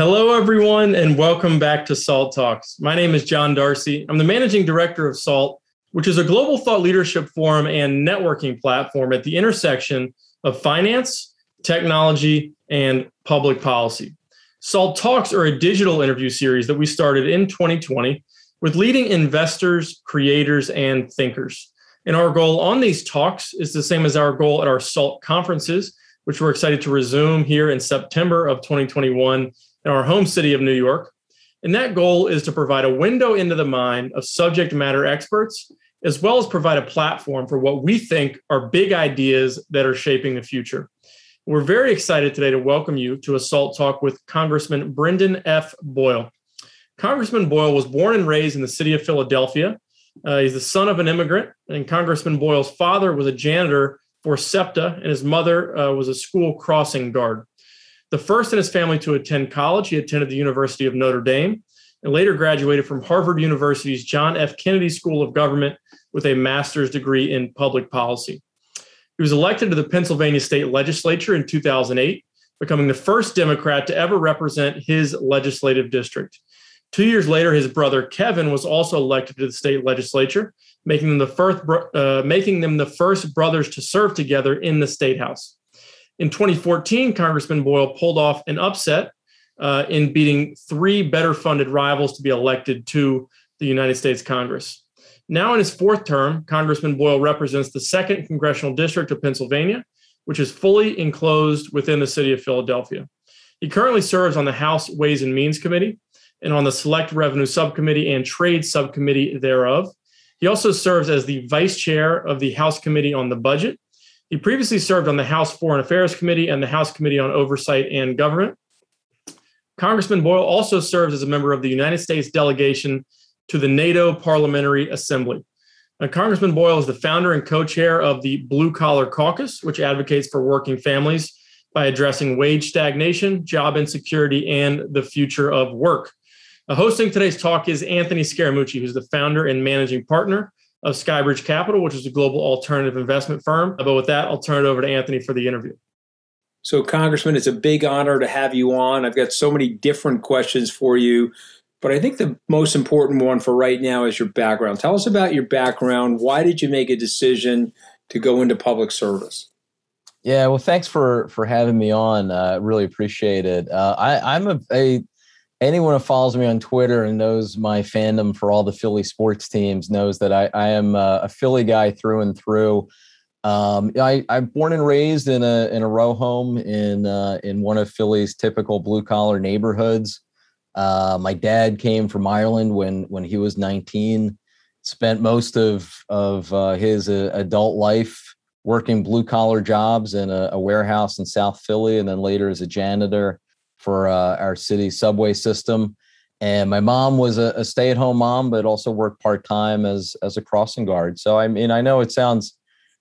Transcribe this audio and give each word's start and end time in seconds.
Hello, 0.00 0.34
everyone, 0.34 0.94
and 0.94 1.18
welcome 1.18 1.58
back 1.58 1.84
to 1.84 1.94
SALT 1.94 2.34
Talks. 2.34 2.80
My 2.80 2.94
name 2.94 3.14
is 3.14 3.22
John 3.22 3.54
Darcy. 3.54 4.06
I'm 4.08 4.16
the 4.16 4.24
managing 4.24 4.64
director 4.64 5.06
of 5.06 5.18
SALT, 5.18 5.60
which 5.90 6.08
is 6.08 6.16
a 6.16 6.24
global 6.24 6.56
thought 6.56 6.80
leadership 6.80 7.28
forum 7.28 7.66
and 7.66 8.08
networking 8.08 8.58
platform 8.58 9.12
at 9.12 9.24
the 9.24 9.36
intersection 9.36 10.14
of 10.42 10.58
finance, 10.62 11.34
technology, 11.62 12.54
and 12.70 13.10
public 13.26 13.60
policy. 13.60 14.16
SALT 14.60 14.96
Talks 14.96 15.34
are 15.34 15.44
a 15.44 15.58
digital 15.58 16.00
interview 16.00 16.30
series 16.30 16.66
that 16.68 16.78
we 16.78 16.86
started 16.86 17.28
in 17.28 17.46
2020 17.46 18.24
with 18.62 18.76
leading 18.76 19.04
investors, 19.04 20.00
creators, 20.04 20.70
and 20.70 21.12
thinkers. 21.12 21.70
And 22.06 22.16
our 22.16 22.30
goal 22.30 22.60
on 22.60 22.80
these 22.80 23.04
talks 23.04 23.52
is 23.52 23.74
the 23.74 23.82
same 23.82 24.06
as 24.06 24.16
our 24.16 24.32
goal 24.32 24.62
at 24.62 24.68
our 24.68 24.80
SALT 24.80 25.20
conferences, 25.20 25.94
which 26.24 26.40
we're 26.40 26.48
excited 26.48 26.80
to 26.80 26.90
resume 26.90 27.44
here 27.44 27.70
in 27.70 27.78
September 27.78 28.46
of 28.46 28.62
2021 28.62 29.52
in 29.84 29.90
our 29.90 30.02
home 30.02 30.26
city 30.26 30.52
of 30.52 30.60
New 30.60 30.74
York. 30.74 31.12
And 31.62 31.74
that 31.74 31.94
goal 31.94 32.26
is 32.26 32.42
to 32.44 32.52
provide 32.52 32.84
a 32.84 32.94
window 32.94 33.34
into 33.34 33.54
the 33.54 33.64
mind 33.64 34.12
of 34.14 34.24
subject 34.24 34.72
matter 34.72 35.04
experts, 35.04 35.70
as 36.02 36.22
well 36.22 36.38
as 36.38 36.46
provide 36.46 36.78
a 36.78 36.82
platform 36.82 37.46
for 37.46 37.58
what 37.58 37.82
we 37.82 37.98
think 37.98 38.38
are 38.48 38.68
big 38.68 38.92
ideas 38.92 39.64
that 39.70 39.84
are 39.84 39.94
shaping 39.94 40.34
the 40.34 40.42
future. 40.42 40.88
We're 41.46 41.62
very 41.62 41.92
excited 41.92 42.34
today 42.34 42.50
to 42.50 42.58
welcome 42.58 42.96
you 42.96 43.16
to 43.18 43.34
a 43.34 43.40
SALT 43.40 43.76
Talk 43.76 44.02
with 44.02 44.24
Congressman 44.26 44.92
Brendan 44.92 45.42
F. 45.44 45.74
Boyle. 45.82 46.30
Congressman 46.96 47.48
Boyle 47.48 47.74
was 47.74 47.86
born 47.86 48.14
and 48.14 48.26
raised 48.26 48.56
in 48.56 48.62
the 48.62 48.68
city 48.68 48.92
of 48.92 49.02
Philadelphia. 49.02 49.78
Uh, 50.24 50.38
he's 50.38 50.52
the 50.52 50.60
son 50.60 50.88
of 50.88 50.98
an 50.98 51.08
immigrant, 51.08 51.50
and 51.68 51.88
Congressman 51.88 52.38
Boyle's 52.38 52.70
father 52.70 53.14
was 53.14 53.26
a 53.26 53.32
janitor 53.32 54.00
for 54.22 54.36
SEPTA, 54.36 54.96
and 54.96 55.06
his 55.06 55.24
mother 55.24 55.76
uh, 55.76 55.92
was 55.92 56.08
a 56.08 56.14
school 56.14 56.54
crossing 56.54 57.10
guard. 57.10 57.46
The 58.10 58.18
first 58.18 58.52
in 58.52 58.56
his 58.56 58.70
family 58.70 58.98
to 59.00 59.14
attend 59.14 59.52
college, 59.52 59.88
he 59.88 59.96
attended 59.96 60.28
the 60.28 60.36
University 60.36 60.86
of 60.86 60.94
Notre 60.94 61.20
Dame 61.20 61.62
and 62.02 62.12
later 62.12 62.34
graduated 62.34 62.86
from 62.86 63.02
Harvard 63.02 63.40
University's 63.40 64.04
John 64.04 64.36
F. 64.36 64.56
Kennedy 64.56 64.88
School 64.88 65.22
of 65.22 65.32
Government 65.32 65.76
with 66.12 66.26
a 66.26 66.34
master's 66.34 66.90
degree 66.90 67.32
in 67.32 67.52
public 67.54 67.90
policy. 67.90 68.42
He 68.74 69.22
was 69.22 69.32
elected 69.32 69.70
to 69.70 69.76
the 69.76 69.88
Pennsylvania 69.88 70.40
state 70.40 70.68
legislature 70.68 71.34
in 71.34 71.46
2008, 71.46 72.24
becoming 72.58 72.88
the 72.88 72.94
first 72.94 73.36
Democrat 73.36 73.86
to 73.86 73.96
ever 73.96 74.18
represent 74.18 74.82
his 74.82 75.14
legislative 75.14 75.90
district. 75.90 76.40
Two 76.90 77.04
years 77.04 77.28
later, 77.28 77.52
his 77.52 77.68
brother 77.68 78.02
Kevin 78.02 78.50
was 78.50 78.64
also 78.64 78.96
elected 78.96 79.36
to 79.36 79.46
the 79.46 79.52
state 79.52 79.84
legislature, 79.84 80.52
making 80.84 81.10
them 81.10 81.18
the 81.18 81.26
first, 81.28 81.62
uh, 81.94 82.22
making 82.24 82.60
them 82.60 82.76
the 82.76 82.86
first 82.86 83.32
brothers 83.34 83.68
to 83.70 83.82
serve 83.82 84.14
together 84.14 84.54
in 84.54 84.80
the 84.80 84.88
state 84.88 85.18
house. 85.18 85.56
In 86.20 86.28
2014, 86.28 87.14
Congressman 87.14 87.62
Boyle 87.62 87.94
pulled 87.94 88.18
off 88.18 88.42
an 88.46 88.58
upset 88.58 89.12
uh, 89.58 89.86
in 89.88 90.12
beating 90.12 90.54
three 90.54 91.02
better 91.02 91.32
funded 91.32 91.68
rivals 91.68 92.18
to 92.18 92.22
be 92.22 92.28
elected 92.28 92.86
to 92.88 93.26
the 93.58 93.66
United 93.66 93.94
States 93.94 94.20
Congress. 94.20 94.84
Now, 95.30 95.54
in 95.54 95.58
his 95.58 95.74
fourth 95.74 96.04
term, 96.04 96.44
Congressman 96.44 96.96
Boyle 96.96 97.20
represents 97.20 97.70
the 97.70 97.80
second 97.80 98.26
congressional 98.26 98.74
district 98.74 99.10
of 99.10 99.22
Pennsylvania, 99.22 99.82
which 100.26 100.38
is 100.38 100.52
fully 100.52 100.98
enclosed 101.00 101.72
within 101.72 102.00
the 102.00 102.06
city 102.06 102.34
of 102.34 102.42
Philadelphia. 102.42 103.08
He 103.62 103.68
currently 103.68 104.02
serves 104.02 104.36
on 104.36 104.44
the 104.44 104.52
House 104.52 104.90
Ways 104.90 105.22
and 105.22 105.34
Means 105.34 105.58
Committee 105.58 105.98
and 106.42 106.52
on 106.52 106.64
the 106.64 106.72
Select 106.72 107.12
Revenue 107.12 107.46
Subcommittee 107.46 108.12
and 108.12 108.26
Trade 108.26 108.62
Subcommittee 108.62 109.38
thereof. 109.38 109.88
He 110.38 110.48
also 110.48 110.70
serves 110.70 111.08
as 111.08 111.24
the 111.24 111.46
vice 111.46 111.78
chair 111.78 112.16
of 112.16 112.40
the 112.40 112.52
House 112.52 112.78
Committee 112.78 113.14
on 113.14 113.30
the 113.30 113.36
Budget. 113.36 113.80
He 114.30 114.36
previously 114.36 114.78
served 114.78 115.08
on 115.08 115.16
the 115.16 115.24
House 115.24 115.56
Foreign 115.56 115.80
Affairs 115.80 116.14
Committee 116.14 116.48
and 116.48 116.62
the 116.62 116.68
House 116.68 116.92
Committee 116.92 117.18
on 117.18 117.32
Oversight 117.32 117.86
and 117.90 118.16
Government. 118.16 118.56
Congressman 119.76 120.22
Boyle 120.22 120.44
also 120.44 120.78
serves 120.78 121.12
as 121.12 121.24
a 121.24 121.26
member 121.26 121.52
of 121.52 121.62
the 121.62 121.68
United 121.68 121.98
States 121.98 122.30
delegation 122.30 123.04
to 123.48 123.58
the 123.58 123.66
NATO 123.66 124.14
Parliamentary 124.14 124.88
Assembly. 124.88 125.44
Now, 125.98 126.06
Congressman 126.06 126.54
Boyle 126.54 126.78
is 126.78 126.86
the 126.86 126.94
founder 126.94 127.32
and 127.32 127.44
co 127.44 127.64
chair 127.64 128.00
of 128.00 128.22
the 128.22 128.36
Blue 128.44 128.70
Collar 128.70 129.06
Caucus, 129.06 129.64
which 129.64 129.80
advocates 129.80 130.28
for 130.28 130.42
working 130.42 130.76
families 130.76 131.36
by 131.74 131.86
addressing 131.86 132.36
wage 132.36 132.68
stagnation, 132.68 133.44
job 133.44 133.76
insecurity, 133.76 134.48
and 134.48 134.94
the 134.94 135.02
future 135.02 135.50
of 135.50 135.72
work. 135.72 136.12
Uh, 136.68 136.76
hosting 136.76 137.10
today's 137.10 137.40
talk 137.40 137.68
is 137.68 137.82
Anthony 137.82 138.22
Scaramucci, 138.22 138.80
who's 138.80 138.94
the 138.94 139.06
founder 139.10 139.46
and 139.46 139.64
managing 139.64 140.04
partner 140.04 140.52
of 140.82 140.94
Skybridge 140.94 141.44
Capital, 141.44 141.82
which 141.82 141.94
is 141.94 142.06
a 142.06 142.10
global 142.10 142.40
alternative 142.40 142.96
investment 142.96 143.42
firm. 143.44 143.76
But 143.76 143.94
with 143.94 144.06
that, 144.06 144.28
I'll 144.28 144.38
turn 144.38 144.64
it 144.64 144.68
over 144.68 144.80
to 144.80 144.88
Anthony 144.88 145.20
for 145.20 145.32
the 145.32 145.46
interview. 145.46 145.76
So, 146.62 146.82
Congressman, 146.82 147.36
it's 147.36 147.46
a 147.46 147.52
big 147.52 147.84
honor 147.84 148.18
to 148.18 148.28
have 148.28 148.54
you 148.54 148.74
on. 148.74 149.04
I've 149.04 149.16
got 149.16 149.32
so 149.32 149.50
many 149.50 149.68
different 149.68 150.22
questions 150.22 150.70
for 150.70 150.96
you. 150.96 151.32
But 151.80 151.92
I 151.92 151.98
think 151.98 152.18
the 152.18 152.38
most 152.48 152.74
important 152.74 153.22
one 153.22 153.40
for 153.40 153.56
right 153.56 153.80
now 153.80 154.04
is 154.04 154.18
your 154.18 154.28
background. 154.28 154.78
Tell 154.78 154.94
us 154.94 155.06
about 155.06 155.32
your 155.32 155.44
background. 155.44 156.20
Why 156.20 156.42
did 156.42 156.60
you 156.60 156.68
make 156.68 156.90
a 156.90 156.96
decision 156.96 157.72
to 158.10 158.18
go 158.18 158.42
into 158.42 158.54
public 158.54 158.90
service? 158.90 159.50
Yeah, 160.22 160.46
well, 160.48 160.58
thanks 160.58 160.86
for 160.86 161.28
for 161.28 161.46
having 161.46 161.78
me 161.78 161.90
on. 161.90 162.30
Uh, 162.30 162.58
really 162.60 162.84
appreciate 162.84 163.46
it. 163.46 163.70
Uh, 163.70 163.94
I, 163.96 164.34
I'm 164.34 164.46
a, 164.46 164.60
a 164.70 165.02
anyone 165.60 165.92
who 165.94 165.98
follows 165.98 166.36
me 166.36 166.46
on 166.46 166.58
Twitter 166.58 167.04
and 167.04 167.18
knows 167.18 167.56
my 167.56 167.82
fandom 167.82 168.34
for 168.34 168.50
all 168.50 168.62
the 168.62 168.72
Philly 168.72 169.02
sports 169.02 169.48
teams 169.48 169.90
knows 169.90 170.18
that 170.18 170.32
I, 170.32 170.50
I 170.54 170.68
am 170.68 170.94
a, 170.94 171.20
a 171.24 171.28
Philly 171.28 171.64
guy 171.64 171.90
through 171.90 172.22
and 172.22 172.36
through. 172.36 172.88
Um, 173.44 173.92
I, 174.00 174.24
I'm 174.28 174.46
born 174.46 174.72
and 174.72 174.84
raised 174.84 175.28
in 175.28 175.42
a 175.42 175.68
in 175.68 175.82
a 175.82 175.88
row 175.88 176.12
home 176.14 176.58
in 176.58 177.06
uh, 177.06 177.38
in 177.42 177.62
one 177.62 177.78
of 177.78 177.90
Philly's 177.90 178.34
typical 178.34 178.80
blue 178.80 179.02
collar 179.02 179.40
neighborhoods. 179.40 180.20
Uh, 180.74 181.18
my 181.20 181.34
dad 181.34 181.78
came 181.78 182.08
from 182.08 182.26
Ireland 182.26 182.74
when 182.74 183.04
when 183.04 183.24
he 183.24 183.36
was 183.36 183.56
19. 183.56 184.36
Spent 184.82 185.20
most 185.20 185.56
of 185.56 185.94
of 186.08 186.52
uh, 186.52 186.72
his 186.72 187.08
uh, 187.08 187.30
adult 187.32 187.76
life 187.76 188.34
working 188.64 189.02
blue 189.02 189.24
collar 189.24 189.62
jobs 189.62 190.12
in 190.12 190.28
a, 190.28 190.50
a, 190.52 190.60
warehouse 190.60 191.18
in 191.18 191.24
South 191.24 191.60
Philly, 191.60 191.98
and 191.98 192.06
then 192.06 192.18
later 192.18 192.50
as 192.50 192.60
a 192.60 192.66
janitor 192.66 193.40
for 193.80 194.08
uh, 194.08 194.36
our 194.36 194.54
city 194.54 194.90
subway 194.90 195.32
system. 195.32 195.96
And 196.40 196.70
my 196.70 196.80
mom 196.80 197.18
was 197.18 197.36
a, 197.36 197.52
a 197.56 197.64
stay 197.64 197.90
at 197.90 197.96
home 197.96 198.18
mom, 198.18 198.50
but 198.50 198.64
also 198.64 198.90
worked 198.90 199.22
part 199.22 199.44
time 199.44 199.84
as 199.84 200.16
as 200.22 200.36
a 200.36 200.42
crossing 200.42 200.84
guard. 200.84 201.18
So 201.18 201.38
I 201.38 201.48
mean, 201.48 201.70
I 201.70 201.80
know 201.80 202.00
it 202.00 202.12
sounds, 202.12 202.56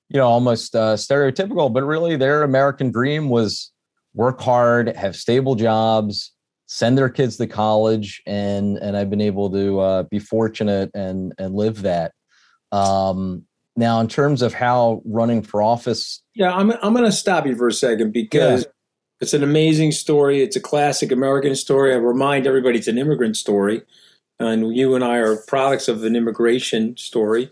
you 0.09 0.17
know, 0.17 0.27
almost 0.27 0.75
uh, 0.75 0.95
stereotypical, 0.95 1.71
but 1.71 1.83
really 1.83 2.17
their 2.17 2.43
American 2.43 2.91
dream 2.91 3.29
was 3.29 3.71
work 4.13 4.41
hard, 4.41 4.95
have 4.95 5.15
stable 5.15 5.55
jobs 5.55 6.33
send 6.71 6.95
their 6.95 7.09
kids 7.09 7.35
to 7.37 7.47
college 7.47 8.21
and 8.27 8.77
and 8.77 8.95
I've 8.95 9.09
been 9.09 9.21
able 9.21 9.49
to 9.51 9.79
uh, 9.79 10.03
be 10.03 10.19
fortunate 10.19 10.91
and 10.93 11.33
and 11.39 11.55
live 11.55 11.81
that. 11.81 12.13
Um, 12.71 13.45
now, 13.75 14.01
in 14.01 14.07
terms 14.07 14.41
of 14.41 14.53
how 14.53 15.01
running 15.05 15.41
for 15.41 15.63
office, 15.63 16.21
yeah, 16.35 16.53
I'm 16.53 16.71
I'm 16.83 16.93
going 16.93 17.05
to 17.05 17.11
stop 17.11 17.47
you 17.47 17.55
for 17.55 17.67
a 17.67 17.73
second 17.73 18.13
because 18.13 18.63
yeah. 18.65 18.71
It's 19.19 19.33
an 19.33 19.43
amazing 19.43 19.91
story. 19.91 20.41
It's 20.41 20.55
a 20.55 20.61
classic 20.61 21.11
American 21.11 21.55
story. 21.55 21.93
I 21.93 21.97
remind 21.97 22.47
everybody 22.47 22.77
it's 22.77 22.87
an 22.87 22.97
immigrant 22.97 23.35
story, 23.37 23.81
and 24.39 24.75
you 24.75 24.95
and 24.95 25.03
I 25.03 25.17
are 25.17 25.37
products 25.47 25.87
of 25.87 26.03
an 26.03 26.15
immigration 26.15 26.95
story. 26.97 27.49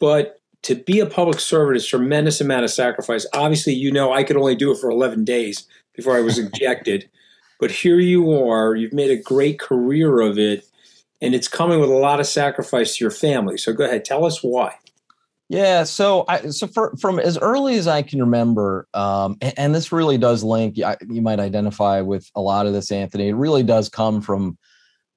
But 0.00 0.40
to 0.62 0.76
be 0.76 1.00
a 1.00 1.06
public 1.06 1.40
servant 1.40 1.76
is 1.76 1.86
tremendous 1.86 2.40
amount 2.40 2.64
of 2.64 2.70
sacrifice. 2.70 3.26
Obviously, 3.32 3.74
you 3.74 3.90
know 3.90 4.12
I 4.12 4.22
could 4.22 4.36
only 4.36 4.54
do 4.54 4.72
it 4.72 4.78
for 4.78 4.90
11 4.90 5.24
days 5.24 5.66
before 5.94 6.16
I 6.16 6.20
was 6.20 6.38
ejected. 6.38 7.08
But 7.58 7.72
here 7.72 7.98
you 7.98 8.32
are, 8.32 8.76
you've 8.76 8.92
made 8.92 9.10
a 9.10 9.20
great 9.20 9.58
career 9.58 10.20
of 10.20 10.38
it, 10.38 10.64
and 11.20 11.34
it's 11.34 11.48
coming 11.48 11.80
with 11.80 11.90
a 11.90 11.94
lot 11.94 12.20
of 12.20 12.26
sacrifice 12.26 12.96
to 12.96 13.04
your 13.04 13.10
family. 13.10 13.58
So 13.58 13.72
go 13.72 13.84
ahead, 13.84 14.04
tell 14.04 14.24
us 14.24 14.42
why. 14.42 14.76
Yeah, 15.50 15.84
so 15.84 16.26
I 16.28 16.50
so 16.50 16.66
for, 16.66 16.94
from 17.00 17.18
as 17.18 17.38
early 17.38 17.76
as 17.76 17.86
I 17.86 18.02
can 18.02 18.20
remember, 18.20 18.86
um, 18.92 19.38
and, 19.40 19.54
and, 19.56 19.74
this 19.74 19.92
really 19.92 20.18
does 20.18 20.42
link. 20.42 20.76
You 20.76 21.22
might 21.22 21.40
identify 21.40 22.02
with 22.02 22.28
a 22.34 22.40
lot 22.40 22.66
of 22.66 22.74
this, 22.74 22.92
Anthony. 22.92 23.28
It 23.28 23.34
really 23.34 23.62
does 23.62 23.88
come 23.88 24.20
from 24.20 24.58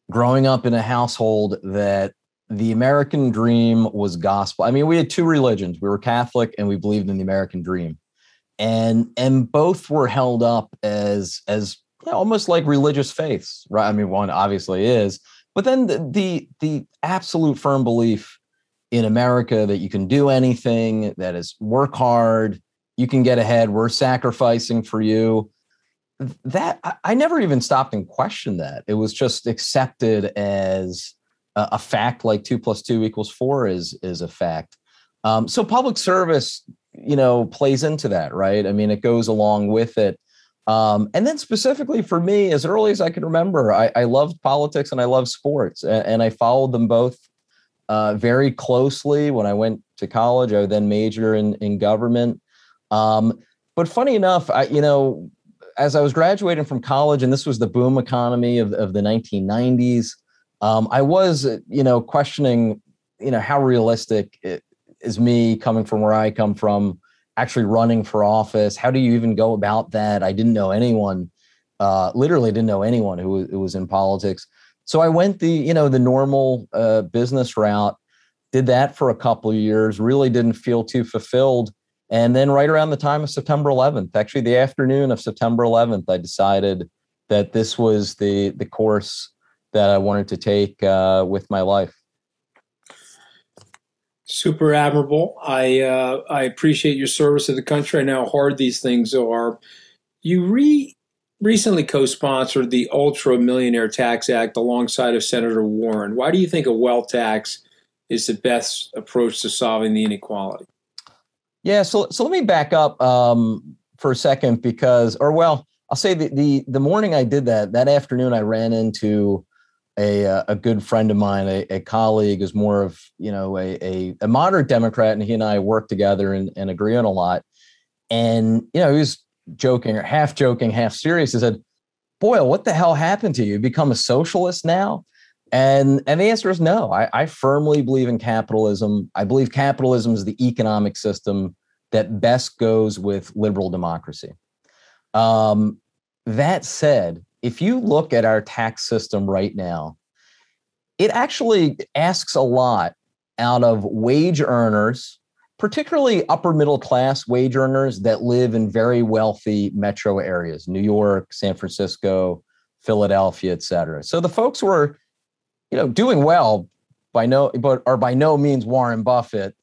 growing 0.10 0.48
up 0.48 0.66
in 0.66 0.74
a 0.74 0.82
household 0.82 1.58
that 1.64 2.14
the 2.50 2.72
American 2.72 3.32
dream 3.32 3.92
was 3.92 4.16
gospel. 4.16 4.64
I 4.64 4.72
mean, 4.72 4.88
we 4.88 4.96
had 4.96 5.10
two 5.10 5.26
religions. 5.26 5.80
We 5.82 5.90
were 5.90 5.98
Catholic, 5.98 6.56
and 6.58 6.66
we 6.70 6.78
believed 6.78 7.10
in 7.10 7.18
the 7.18 7.24
American 7.24 7.62
dream, 7.62 7.98
and 8.58 9.08
and 9.18 9.52
both 9.52 9.90
were 9.90 10.08
held 10.08 10.44
up 10.44 10.70
as 10.82 11.42
as 11.50 11.78
yeah, 12.06 12.14
almost 12.14 12.48
like 12.48 12.66
religious 12.66 13.12
faiths, 13.12 13.68
right? 13.70 13.90
I 13.90 13.92
mean, 13.92 14.10
one 14.10 14.30
obviously 14.30 14.86
is, 14.86 15.20
but 15.54 15.66
then 15.66 15.88
the, 15.88 16.10
the 16.10 16.50
the 16.62 16.86
absolute 17.04 17.58
firm 17.58 17.84
belief 17.84 18.38
in 18.92 19.06
America 19.06 19.66
that 19.66 19.78
you 19.78 19.90
can 19.90 20.08
do 20.08 20.30
anything, 20.30 21.14
that 21.18 21.34
is 21.34 21.56
work 21.60 21.96
hard, 21.96 22.62
you 22.98 23.08
can 23.08 23.24
get 23.24 23.40
ahead, 23.40 23.70
we're 23.70 23.90
sacrificing 23.90 24.84
for 24.84 25.02
you. 25.02 25.50
That 26.44 26.80
I, 27.04 27.16
never 27.16 27.40
even 27.40 27.62
stopped 27.62 27.96
and 27.96 28.08
questioned 28.08 28.60
that. 28.60 28.84
It 28.88 28.94
was 28.94 29.12
just 29.12 29.48
accepted 29.48 30.26
as 30.38 31.16
a, 31.56 31.70
a 31.72 31.80
fact, 31.80 32.24
like 32.24 32.44
two 32.44 32.60
plus 32.60 32.84
two 32.84 33.04
equals 33.04 33.32
four 33.32 33.66
is 33.66 33.98
is 34.04 34.22
a 34.22 34.28
fact. 34.28 34.78
Um, 35.24 35.48
so 35.48 35.64
public 35.64 35.98
service, 35.98 36.64
you 36.94 37.16
know, 37.16 37.46
plays 37.46 37.84
into 37.84 38.10
that, 38.10 38.34
right? 38.34 38.68
I 38.68 38.72
mean, 38.72 38.92
it 38.92 39.02
goes 39.02 39.28
along 39.28 39.70
with 39.70 39.98
it 39.98 40.20
Um, 40.68 41.10
and 41.14 41.26
then 41.26 41.38
specifically 41.38 42.02
for 42.02 42.20
me, 42.20 42.52
as 42.52 42.66
early 42.66 42.92
as 42.92 43.02
I 43.02 43.10
can 43.10 43.26
remember, 43.26 43.74
I, 43.74 43.92
I 43.96 44.04
loved 44.04 44.42
politics 44.42 44.92
and 44.92 45.02
I 45.02 45.06
loved 45.06 45.28
sports, 45.28 45.84
and, 45.84 46.06
and 46.06 46.24
I 46.24 46.30
followed 46.30 46.72
them 46.72 46.88
both 46.88 47.18
uh, 47.90 48.16
very 48.16 48.52
closely 48.52 49.32
when 49.32 49.46
I 49.46 49.54
went 49.54 49.82
to 49.98 50.08
college. 50.08 50.54
I 50.54 50.66
then 50.66 50.90
major 50.90 51.36
in 51.36 51.56
in 51.56 51.78
government. 51.78 52.42
Um, 52.90 53.40
but 53.76 53.88
funny 53.88 54.16
enough, 54.16 54.50
I 54.50 54.64
you 54.64 54.82
know, 54.82 55.30
as 55.78 55.96
I 55.96 56.02
was 56.02 56.14
graduating 56.14 56.66
from 56.66 56.82
college, 56.82 57.24
and 57.24 57.32
this 57.32 57.46
was 57.46 57.60
the 57.60 57.68
boom 57.68 57.98
economy 57.98 58.60
of, 58.60 58.74
of 58.74 58.94
the 58.94 59.02
1990s, 59.02 60.12
um, 60.62 60.88
I 60.92 61.02
was 61.02 61.46
you 61.68 61.84
know 61.84 62.02
questioning 62.02 62.82
you 63.20 63.32
know 63.32 63.40
how 63.40 63.62
realistic 63.62 64.40
is 65.02 65.20
me 65.20 65.56
coming 65.58 65.86
from 65.86 66.02
where 66.02 66.14
I 66.14 66.32
come 66.32 66.54
from 66.54 67.00
actually 67.38 67.66
running 67.66 68.04
for 68.04 68.24
office? 68.24 68.76
How 68.76 68.92
do 68.92 69.00
you 69.00 69.14
even 69.14 69.36
go 69.36 69.54
about 69.54 69.92
that? 69.92 70.24
I 70.24 70.32
didn't 70.32 70.54
know 70.54 70.72
anyone, 70.72 71.32
uh, 71.80 72.12
literally 72.14 72.52
didn't 72.52 72.68
know 72.68 72.84
anyone 72.84 73.18
who, 73.18 73.48
who, 73.48 73.60
was 73.60 73.76
in 73.76 73.88
politics. 73.88 74.48
So 74.92 75.00
I 75.00 75.08
went 75.08 75.40
the, 75.40 75.50
you 75.50 75.74
know, 75.74 75.88
the 75.88 76.00
normal 76.00 76.68
uh, 76.74 77.04
business 77.04 77.56
route, 77.56 77.96
did 78.52 78.66
that 78.66 78.94
for 78.94 79.10
a 79.10 79.16
couple 79.16 79.50
of 79.50 79.56
years, 79.56 80.02
really 80.02 80.30
didn't 80.30 80.56
feel 80.56 80.84
too 80.84 81.06
fulfilled. 81.06 81.72
And 82.10 82.36
then 82.36 82.52
right 82.52 82.70
around 82.70 82.90
the 82.90 82.98
time 82.98 83.24
of 83.24 83.30
September 83.30 83.70
11th, 83.70 84.14
actually 84.18 84.42
the 84.42 84.58
afternoon 84.58 85.10
of 85.10 85.22
September 85.22 85.64
11th, 85.64 86.10
I 86.10 86.18
decided 86.18 86.90
that 87.30 87.54
this 87.54 87.78
was 87.78 88.16
the, 88.16 88.50
the 88.50 88.66
course 88.66 89.32
that 89.72 89.90
I 89.90 89.98
wanted 89.98 90.28
to 90.28 90.36
take 90.36 90.84
uh, 90.84 91.24
with 91.26 91.50
my 91.50 91.62
life. 91.62 91.96
Super 94.26 94.74
admirable. 94.74 95.38
I 95.42 95.80
uh, 95.80 96.22
I 96.30 96.44
appreciate 96.44 96.98
your 96.98 97.08
service 97.08 97.46
to 97.46 97.54
the 97.54 97.64
country. 97.64 98.02
I 98.02 98.04
know 98.04 98.26
how 98.26 98.30
hard 98.30 98.58
these 98.58 98.82
things 98.82 99.14
are. 99.14 99.58
You 100.22 100.46
re 100.48 100.98
recently 101.42 101.84
co-sponsored 101.84 102.70
the 102.70 102.88
Ultra 102.94 103.38
Millionaire 103.38 103.88
Tax 103.88 104.30
Act 104.30 104.56
alongside 104.56 105.16
of 105.16 105.24
Senator 105.24 105.64
Warren. 105.64 106.16
Why 106.16 106.32
do 106.32 106.38
you 106.38 106.48
think 106.48 106.68
a 106.68 106.72
wealth 106.72 107.10
tax 107.10 107.60
is 108.10 108.28
the 108.28 108.36
best 108.36 108.94
approach 108.96 109.42
to 109.42 109.50
solving 109.50 109.94
the 109.94 110.04
inequality? 110.04 110.66
Yeah, 111.64 111.84
so 111.84 112.08
so 112.10 112.24
let 112.24 112.32
me 112.32 112.42
back 112.42 112.74
up 112.74 113.02
um, 113.02 113.76
for 113.98 114.12
a 114.12 114.16
second 114.16 114.62
because, 114.62 115.16
or 115.18 115.32
well, 115.32 115.68
I'll 115.90 115.98
say 115.98 116.14
the, 116.14 116.30
the 116.30 116.64
the 116.68 116.80
morning 116.80 117.14
I 117.14 117.24
did 117.24 117.46
that 117.46 117.74
that 117.74 117.88
afternoon 117.88 118.34
I 118.34 118.42
ran 118.42 118.74
into 118.74 119.46
a 120.00 120.26
uh, 120.26 120.44
a 120.48 120.56
good 120.56 120.82
friend 120.84 121.12
of 121.12 121.18
mine, 121.18 121.48
a, 121.48 121.66
a 121.70 121.80
colleague, 121.80 122.42
is 122.42 122.56
more 122.56 122.82
of 122.82 123.00
you 123.20 123.32
know 123.32 123.58
a, 123.58 123.78
a, 123.82 124.16
a 124.22 124.28
moderate 124.28 124.70
Democrat, 124.70 125.14
and 125.14 125.22
he 125.22 125.34
and 125.34 125.44
I 125.44 125.60
work 125.60 125.88
together 125.88 126.34
and, 126.34 126.50
and 126.56 126.70
agree 126.70 126.96
on 126.96 127.06
a 127.06 127.12
lot. 127.12 127.44
And 128.10 128.64
you 128.74 128.82
know, 128.82 128.92
he 128.92 129.00
was 129.00 129.24
joking 129.56 129.98
or 129.98 130.02
half 130.02 130.36
joking, 130.36 130.72
half 130.72 130.94
serious. 130.94 131.34
He 131.34 131.40
said, 131.40 131.62
"Boyle, 132.20 132.48
what 132.48 132.66
the 132.66 132.74
hell 132.74 132.96
happened 132.96 133.36
to 133.36 133.44
you? 133.44 133.54
you 133.54 133.60
become 133.60 133.92
a 133.92 133.96
socialist 133.96 134.66
now?" 134.66 135.06
And 135.52 136.02
and 136.08 136.20
the 136.20 136.30
answer 136.30 136.50
is 136.50 136.62
no. 136.62 136.92
I, 136.92 137.10
I 137.14 137.26
firmly 137.26 137.82
believe 137.82 138.08
in 138.08 138.18
capitalism. 138.18 139.12
I 139.16 139.24
believe 139.26 139.52
capitalism 139.52 140.14
is 140.14 140.26
the 140.26 140.46
economic 140.46 140.96
system 140.98 141.56
that 141.92 142.22
best 142.22 142.58
goes 142.58 142.98
with 142.98 143.32
liberal 143.36 143.70
democracy. 143.70 144.34
Um, 145.14 145.78
that 146.26 146.64
said, 146.64 147.26
if 147.42 147.62
you 147.62 147.80
look 147.80 148.14
at 148.14 148.26
our 148.26 148.42
tax 148.42 148.88
system 148.88 149.30
right 149.30 149.56
now, 149.56 149.98
it 150.98 151.12
actually 151.12 151.78
asks 151.96 152.36
a 152.36 152.42
lot 152.42 152.94
out 153.40 153.64
of 153.64 153.84
wage 153.84 154.40
earners, 154.42 155.20
particularly 155.62 156.28
upper 156.28 156.54
middle 156.54 156.80
class 156.80 157.28
wage 157.28 157.56
earners 157.56 158.02
that 158.02 158.24
live 158.24 158.56
in 158.56 158.70
very 158.70 159.04
wealthy 159.04 159.72
metro 159.76 160.18
areas, 160.18 160.68
New 160.68 160.82
York, 160.82 161.32
San 161.32 161.54
Francisco, 161.54 162.44
Philadelphia, 162.82 163.54
et 163.54 163.62
cetera. 163.62 164.04
So 164.04 164.20
the 164.20 164.28
folks 164.28 164.60
who 164.60 164.68
are, 164.68 164.98
you 165.70 165.78
know, 165.78 165.88
doing 165.88 166.24
well 166.24 166.68
by 167.14 167.28
no, 167.28 167.52
but 167.60 167.84
are 167.86 167.96
by 167.96 168.16
no 168.16 168.38
means 168.38 168.66
Warren 168.66 169.04
Buffett, 169.04 169.56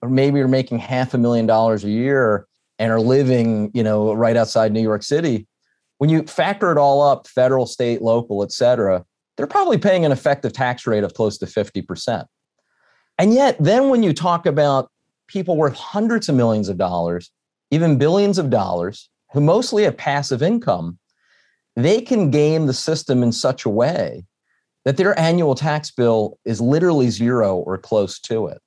or 0.00 0.08
maybe 0.08 0.40
are 0.40 0.48
making 0.48 0.78
half 0.78 1.12
a 1.12 1.18
million 1.18 1.46
dollars 1.46 1.84
a 1.84 1.90
year 1.90 2.46
and 2.78 2.90
are 2.90 3.00
living, 3.00 3.70
you 3.74 3.82
know, 3.82 4.14
right 4.14 4.36
outside 4.36 4.72
New 4.72 4.80
York 4.80 5.02
City 5.02 5.46
when 6.02 6.10
you 6.10 6.24
factor 6.24 6.72
it 6.72 6.78
all 6.78 7.00
up, 7.00 7.28
federal, 7.28 7.64
state, 7.64 8.02
local, 8.02 8.42
et 8.42 8.50
cetera, 8.50 9.04
they're 9.36 9.46
probably 9.46 9.78
paying 9.78 10.04
an 10.04 10.10
effective 10.10 10.52
tax 10.52 10.84
rate 10.84 11.04
of 11.04 11.14
close 11.14 11.38
to 11.38 11.46
50%. 11.46 12.26
And 13.20 13.32
yet, 13.32 13.56
then 13.60 13.88
when 13.88 14.02
you 14.02 14.12
talk 14.12 14.44
about 14.44 14.90
people 15.32 15.56
worth 15.56 15.74
hundreds 15.74 16.28
of 16.28 16.34
millions 16.34 16.68
of 16.68 16.76
dollars, 16.76 17.30
even 17.70 17.98
billions 17.98 18.38
of 18.38 18.50
dollars, 18.50 19.08
who 19.32 19.40
mostly 19.40 19.84
have 19.84 19.96
passive 19.96 20.42
income, 20.42 20.98
they 21.74 22.00
can 22.00 22.30
game 22.30 22.66
the 22.66 22.74
system 22.74 23.22
in 23.22 23.32
such 23.32 23.64
a 23.64 23.70
way 23.70 24.24
that 24.84 24.96
their 24.96 25.18
annual 25.18 25.54
tax 25.54 25.90
bill 25.90 26.38
is 26.44 26.60
literally 26.60 27.08
zero 27.08 27.56
or 27.56 27.78
close 27.78 28.18
to 28.20 28.46
it. 28.48 28.60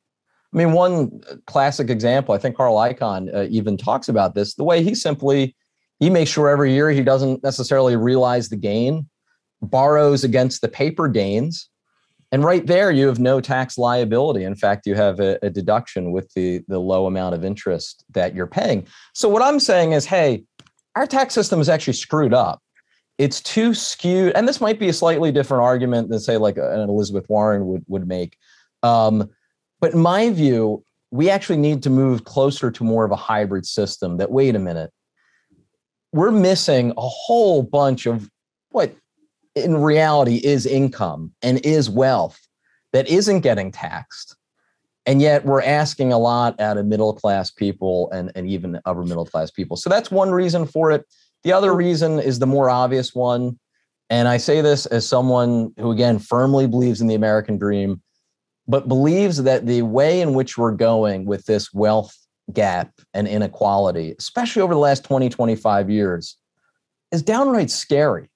I 0.53 0.57
mean, 0.57 0.71
one 0.71 1.21
classic 1.45 1.89
example, 1.89 2.33
I 2.33 2.37
think 2.37 2.55
Carl 2.55 2.75
Icahn 2.75 3.33
uh, 3.35 3.47
even 3.49 3.77
talks 3.77 4.07
about 4.07 4.33
this, 4.33 4.55
the 4.55 4.63
way 4.63 4.81
he 4.81 4.95
simply 4.95 5.55
he 5.99 6.09
makes 6.09 6.31
sure 6.31 6.49
every 6.49 6.73
year 6.73 6.89
he 6.89 7.03
doesn't 7.03 7.43
necessarily 7.43 7.95
realize 7.95 8.49
the 8.49 8.57
gain, 8.57 9.07
borrows 9.61 10.23
against 10.23 10.61
the 10.61 10.67
paper 10.67 11.07
gains. 11.07 11.69
And 12.31 12.43
right 12.43 12.65
there, 12.65 12.91
you 12.91 13.07
have 13.07 13.19
no 13.19 13.39
tax 13.39 13.77
liability. 13.77 14.43
In 14.43 14.55
fact, 14.55 14.85
you 14.85 14.95
have 14.95 15.19
a, 15.19 15.37
a 15.41 15.49
deduction 15.49 16.11
with 16.11 16.31
the, 16.33 16.61
the 16.67 16.79
low 16.79 17.05
amount 17.05 17.35
of 17.35 17.45
interest 17.45 18.03
that 18.13 18.35
you're 18.35 18.47
paying. 18.47 18.87
So, 19.13 19.29
what 19.29 19.41
I'm 19.41 19.59
saying 19.59 19.93
is, 19.93 20.05
hey, 20.05 20.43
our 20.95 21.05
tax 21.05 21.33
system 21.33 21.61
is 21.61 21.69
actually 21.69 21.93
screwed 21.93 22.33
up. 22.33 22.61
It's 23.17 23.41
too 23.41 23.73
skewed. 23.73 24.33
And 24.35 24.47
this 24.47 24.59
might 24.59 24.79
be 24.79 24.89
a 24.89 24.93
slightly 24.93 25.31
different 25.31 25.63
argument 25.63 26.09
than, 26.09 26.19
say, 26.19 26.37
like 26.37 26.57
an 26.57 26.89
Elizabeth 26.89 27.25
Warren 27.29 27.67
would, 27.67 27.85
would 27.87 28.07
make. 28.07 28.37
Um, 28.83 29.29
but 29.79 29.93
in 29.93 29.99
my 29.99 30.29
view, 30.31 30.83
we 31.11 31.29
actually 31.29 31.57
need 31.57 31.83
to 31.83 31.89
move 31.89 32.25
closer 32.25 32.71
to 32.71 32.83
more 32.83 33.05
of 33.05 33.11
a 33.11 33.15
hybrid 33.15 33.65
system 33.65 34.17
that, 34.17 34.31
wait 34.31 34.55
a 34.55 34.59
minute, 34.59 34.91
we're 36.11 36.31
missing 36.31 36.91
a 36.97 37.07
whole 37.07 37.61
bunch 37.61 38.05
of 38.05 38.29
what 38.69 38.93
in 39.55 39.77
reality 39.77 40.35
is 40.37 40.65
income 40.65 41.31
and 41.41 41.65
is 41.65 41.89
wealth 41.89 42.39
that 42.93 43.07
isn't 43.07 43.41
getting 43.41 43.71
taxed. 43.71 44.35
And 45.05 45.21
yet 45.21 45.45
we're 45.45 45.61
asking 45.61 46.11
a 46.11 46.17
lot 46.17 46.59
out 46.59 46.77
of 46.77 46.85
middle 46.85 47.13
class 47.13 47.51
people 47.51 48.09
and, 48.11 48.31
and 48.35 48.49
even 48.49 48.79
upper 48.85 49.03
middle 49.03 49.25
class 49.25 49.51
people. 49.51 49.77
So 49.77 49.89
that's 49.89 50.11
one 50.11 50.31
reason 50.31 50.65
for 50.65 50.91
it. 50.91 51.05
The 51.43 51.53
other 51.53 51.73
reason 51.73 52.19
is 52.19 52.39
the 52.39 52.47
more 52.47 52.69
obvious 52.69 53.13
one. 53.13 53.59
And 54.09 54.27
I 54.27 54.37
say 54.37 54.61
this 54.61 54.85
as 54.87 55.07
someone 55.07 55.73
who, 55.77 55.91
again, 55.91 56.19
firmly 56.19 56.67
believes 56.67 57.01
in 57.01 57.07
the 57.07 57.15
American 57.15 57.57
dream, 57.57 58.01
but 58.67 58.87
believes 58.87 59.43
that 59.43 59.65
the 59.65 59.83
way 59.83 60.21
in 60.21 60.33
which 60.33 60.57
we're 60.57 60.71
going 60.71 61.25
with 61.25 61.45
this 61.45 61.73
wealth 61.73 62.15
gap 62.51 62.91
and 63.13 63.27
inequality, 63.27 64.15
especially 64.17 64.61
over 64.61 64.73
the 64.73 64.79
last 64.79 65.03
20, 65.03 65.29
25 65.29 65.89
years, 65.89 66.37
is 67.11 67.21
downright 67.21 67.69
scary 67.69 68.29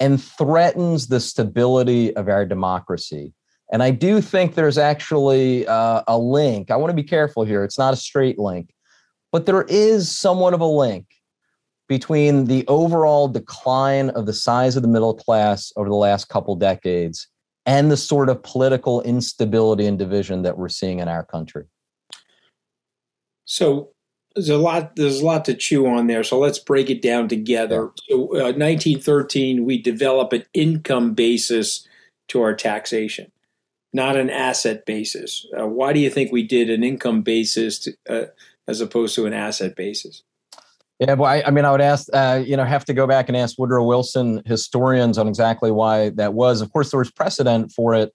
and 0.00 0.22
threatens 0.22 1.06
the 1.06 1.20
stability 1.20 2.14
of 2.16 2.28
our 2.28 2.44
democracy. 2.44 3.32
And 3.72 3.82
I 3.82 3.90
do 3.90 4.20
think 4.20 4.54
there's 4.54 4.78
actually 4.78 5.66
uh, 5.66 6.02
a 6.06 6.18
link. 6.18 6.70
I 6.70 6.76
want 6.76 6.90
to 6.90 7.02
be 7.02 7.02
careful 7.02 7.44
here. 7.44 7.64
It's 7.64 7.78
not 7.78 7.94
a 7.94 7.96
straight 7.96 8.38
link, 8.38 8.72
but 9.32 9.46
there 9.46 9.62
is 9.62 10.10
somewhat 10.10 10.54
of 10.54 10.60
a 10.60 10.66
link 10.66 11.06
between 11.88 12.46
the 12.46 12.64
overall 12.68 13.28
decline 13.28 14.10
of 14.10 14.26
the 14.26 14.32
size 14.32 14.76
of 14.76 14.82
the 14.82 14.88
middle 14.88 15.14
class 15.14 15.72
over 15.76 15.88
the 15.88 15.94
last 15.94 16.28
couple 16.28 16.54
decades 16.56 17.28
and 17.64 17.90
the 17.90 17.96
sort 17.96 18.28
of 18.28 18.42
political 18.42 19.02
instability 19.02 19.86
and 19.86 19.98
division 19.98 20.42
that 20.42 20.56
we're 20.56 20.68
seeing 20.68 21.00
in 21.00 21.08
our 21.08 21.24
country. 21.24 21.64
So 23.44 23.90
there's 24.36 24.50
a 24.50 24.58
lot 24.58 24.96
there's 24.96 25.20
a 25.20 25.26
lot 25.26 25.44
to 25.46 25.54
chew 25.54 25.86
on 25.86 26.06
there. 26.06 26.22
So 26.22 26.38
let's 26.38 26.58
break 26.58 26.90
it 26.90 27.00
down 27.02 27.26
together. 27.26 27.90
So 28.08 28.28
uh, 28.34 28.52
1913 28.52 29.64
we 29.64 29.80
develop 29.80 30.32
an 30.32 30.44
income 30.52 31.14
basis 31.14 31.88
to 32.28 32.42
our 32.42 32.54
taxation, 32.54 33.32
not 33.92 34.16
an 34.16 34.28
asset 34.28 34.84
basis. 34.84 35.46
Uh, 35.58 35.66
why 35.66 35.92
do 35.92 36.00
you 36.00 36.10
think 36.10 36.30
we 36.30 36.42
did 36.42 36.68
an 36.68 36.84
income 36.84 37.22
basis 37.22 37.78
to, 37.80 37.96
uh, 38.08 38.26
as 38.68 38.80
opposed 38.80 39.14
to 39.14 39.26
an 39.26 39.32
asset 39.32 39.74
basis? 39.74 40.22
Yeah, 40.98 41.14
well, 41.14 41.30
I, 41.30 41.42
I 41.46 41.50
mean, 41.50 41.64
I 41.66 41.72
would 41.72 41.82
ask, 41.82 42.08
uh, 42.12 42.42
you 42.44 42.56
know, 42.56 42.64
have 42.64 42.86
to 42.86 42.94
go 42.94 43.06
back 43.06 43.28
and 43.28 43.36
ask 43.36 43.58
Woodrow 43.58 43.84
Wilson 43.84 44.42
historians 44.46 45.18
on 45.18 45.28
exactly 45.28 45.70
why 45.70 46.10
that 46.10 46.32
was. 46.32 46.62
Of 46.62 46.72
course, 46.72 46.90
there 46.90 46.98
was 46.98 47.10
precedent 47.10 47.70
for 47.70 47.94
it 47.94 48.14